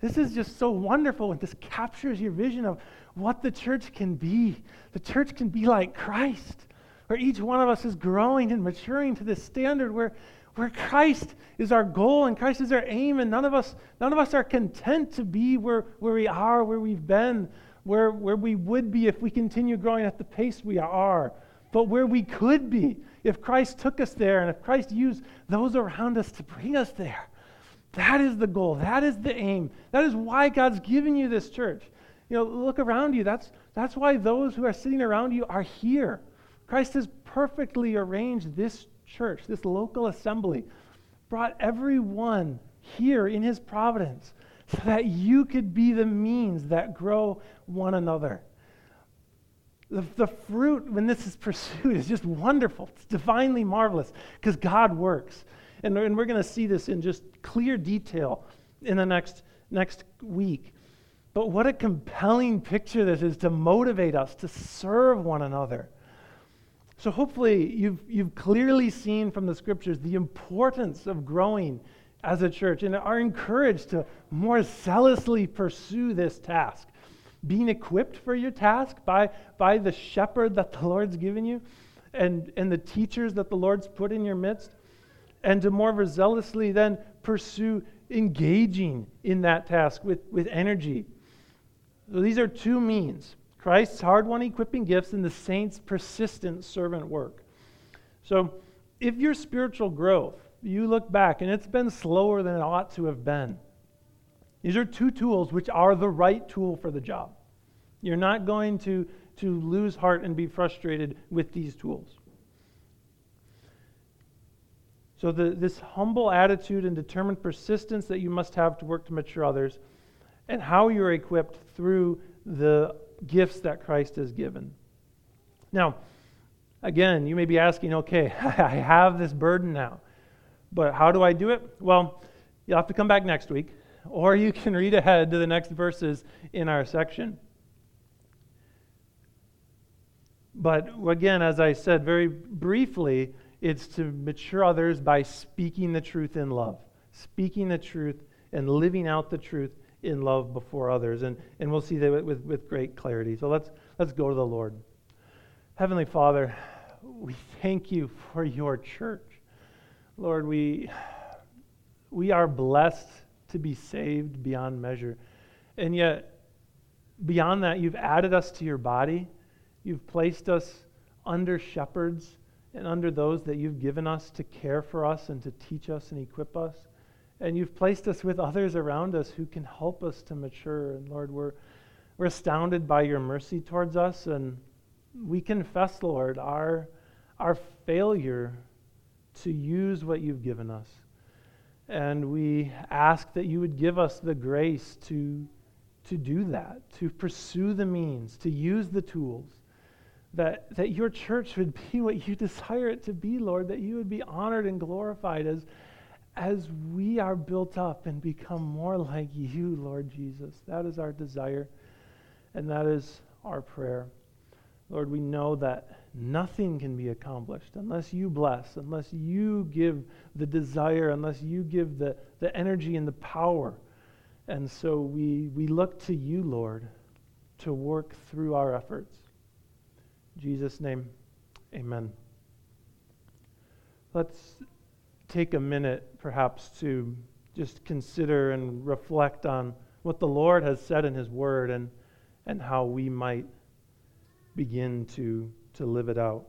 [0.00, 1.30] This is just so wonderful.
[1.30, 2.80] And this captures your vision of
[3.14, 4.56] what the church can be.
[4.92, 6.66] The church can be like Christ,
[7.06, 10.12] where each one of us is growing and maturing to this standard where,
[10.56, 14.12] where Christ is our goal and Christ is our aim, and none of us, none
[14.12, 17.48] of us are content to be where, where we are, where we've been
[17.84, 21.32] where, where we would be if we continue growing at the pace we are,
[21.72, 25.76] but where we could be if Christ took us there and if Christ used those
[25.76, 27.28] around us to bring us there.
[27.92, 28.76] That is the goal.
[28.76, 29.70] That is the aim.
[29.90, 31.82] That is why God's given you this church.
[32.28, 33.24] You know, look around you.
[33.24, 36.20] That's, that's why those who are sitting around you are here.
[36.68, 40.64] Christ has perfectly arranged this church, this local assembly,
[41.28, 44.32] brought everyone here in his providence
[44.68, 48.42] so that you could be the means that grow one another.
[49.90, 52.88] The, the fruit, when this is pursued, is just wonderful.
[52.94, 55.44] It's divinely marvelous because God works.
[55.82, 58.44] And, and we're going to see this in just clear detail
[58.82, 60.74] in the next, next week.
[61.32, 65.88] But what a compelling picture this is to motivate us to serve one another.
[67.00, 71.80] So, hopefully, you've, you've clearly seen from the scriptures the importance of growing
[72.22, 76.88] as a church and are encouraged to more zealously pursue this task.
[77.46, 81.62] Being equipped for your task by, by the shepherd that the Lord's given you
[82.12, 84.72] and, and the teachers that the Lord's put in your midst,
[85.42, 91.06] and to more zealously then pursue engaging in that task with, with energy.
[92.12, 97.06] So these are two means Christ's hard won equipping gifts and the saints' persistent servant
[97.06, 97.44] work.
[98.22, 98.54] So,
[99.00, 103.06] if your spiritual growth you look back and it's been slower than it ought to
[103.06, 103.58] have been.
[104.62, 107.30] These are two tools which are the right tool for the job.
[108.02, 109.06] You're not going to,
[109.36, 112.18] to lose heart and be frustrated with these tools.
[115.18, 119.12] So, the, this humble attitude and determined persistence that you must have to work to
[119.12, 119.78] mature others,
[120.48, 122.96] and how you're equipped through the
[123.26, 124.72] gifts that Christ has given.
[125.72, 125.96] Now,
[126.82, 130.00] again, you may be asking, okay, I have this burden now.
[130.72, 131.62] But how do I do it?
[131.80, 132.22] Well,
[132.66, 133.68] you'll have to come back next week,
[134.08, 137.38] or you can read ahead to the next verses in our section.
[140.54, 146.36] But again, as I said very briefly, it's to mature others by speaking the truth
[146.36, 146.78] in love,
[147.12, 149.70] speaking the truth and living out the truth
[150.02, 151.22] in love before others.
[151.22, 153.36] And, and we'll see that with, with great clarity.
[153.36, 154.74] So let's, let's go to the Lord.
[155.74, 156.54] Heavenly Father,
[157.02, 159.40] we thank you for your church.
[160.16, 160.90] Lord, we,
[162.10, 163.08] we are blessed
[163.48, 165.18] to be saved beyond measure.
[165.76, 166.40] And yet,
[167.24, 169.28] beyond that, you've added us to your body.
[169.82, 170.84] You've placed us
[171.24, 172.36] under shepherds
[172.74, 176.12] and under those that you've given us to care for us and to teach us
[176.12, 176.76] and equip us.
[177.40, 180.92] And you've placed us with others around us who can help us to mature.
[180.92, 181.52] And Lord, we're,
[182.18, 184.26] we're astounded by your mercy towards us.
[184.26, 184.58] And
[185.24, 186.88] we confess, Lord, our,
[187.38, 187.54] our
[187.86, 188.52] failure
[189.42, 190.88] to use what you've given us.
[191.88, 195.48] And we ask that you would give us the grace to,
[196.08, 199.46] to do that, to pursue the means, to use the tools,
[200.34, 203.96] that, that your church would be what you desire it to be, Lord, that you
[203.96, 205.64] would be honored and glorified as,
[206.36, 210.54] as we are built up and become more like you, Lord Jesus.
[210.66, 211.68] That is our desire,
[212.54, 214.06] and that is our prayer.
[214.88, 220.02] Lord, we know that nothing can be accomplished unless you bless, unless you give
[220.34, 223.74] the desire, unless you give the, the energy and the power.
[224.48, 226.88] And so we, we look to you, Lord,
[227.58, 229.14] to work through our efforts.
[230.34, 231.08] In Jesus' name,
[231.72, 232.12] amen.
[234.12, 234.56] Let's
[235.30, 237.16] take a minute, perhaps, to
[237.54, 241.90] just consider and reflect on what the Lord has said in His Word and,
[242.46, 243.46] and how we might
[244.56, 246.46] begin to, to live it out.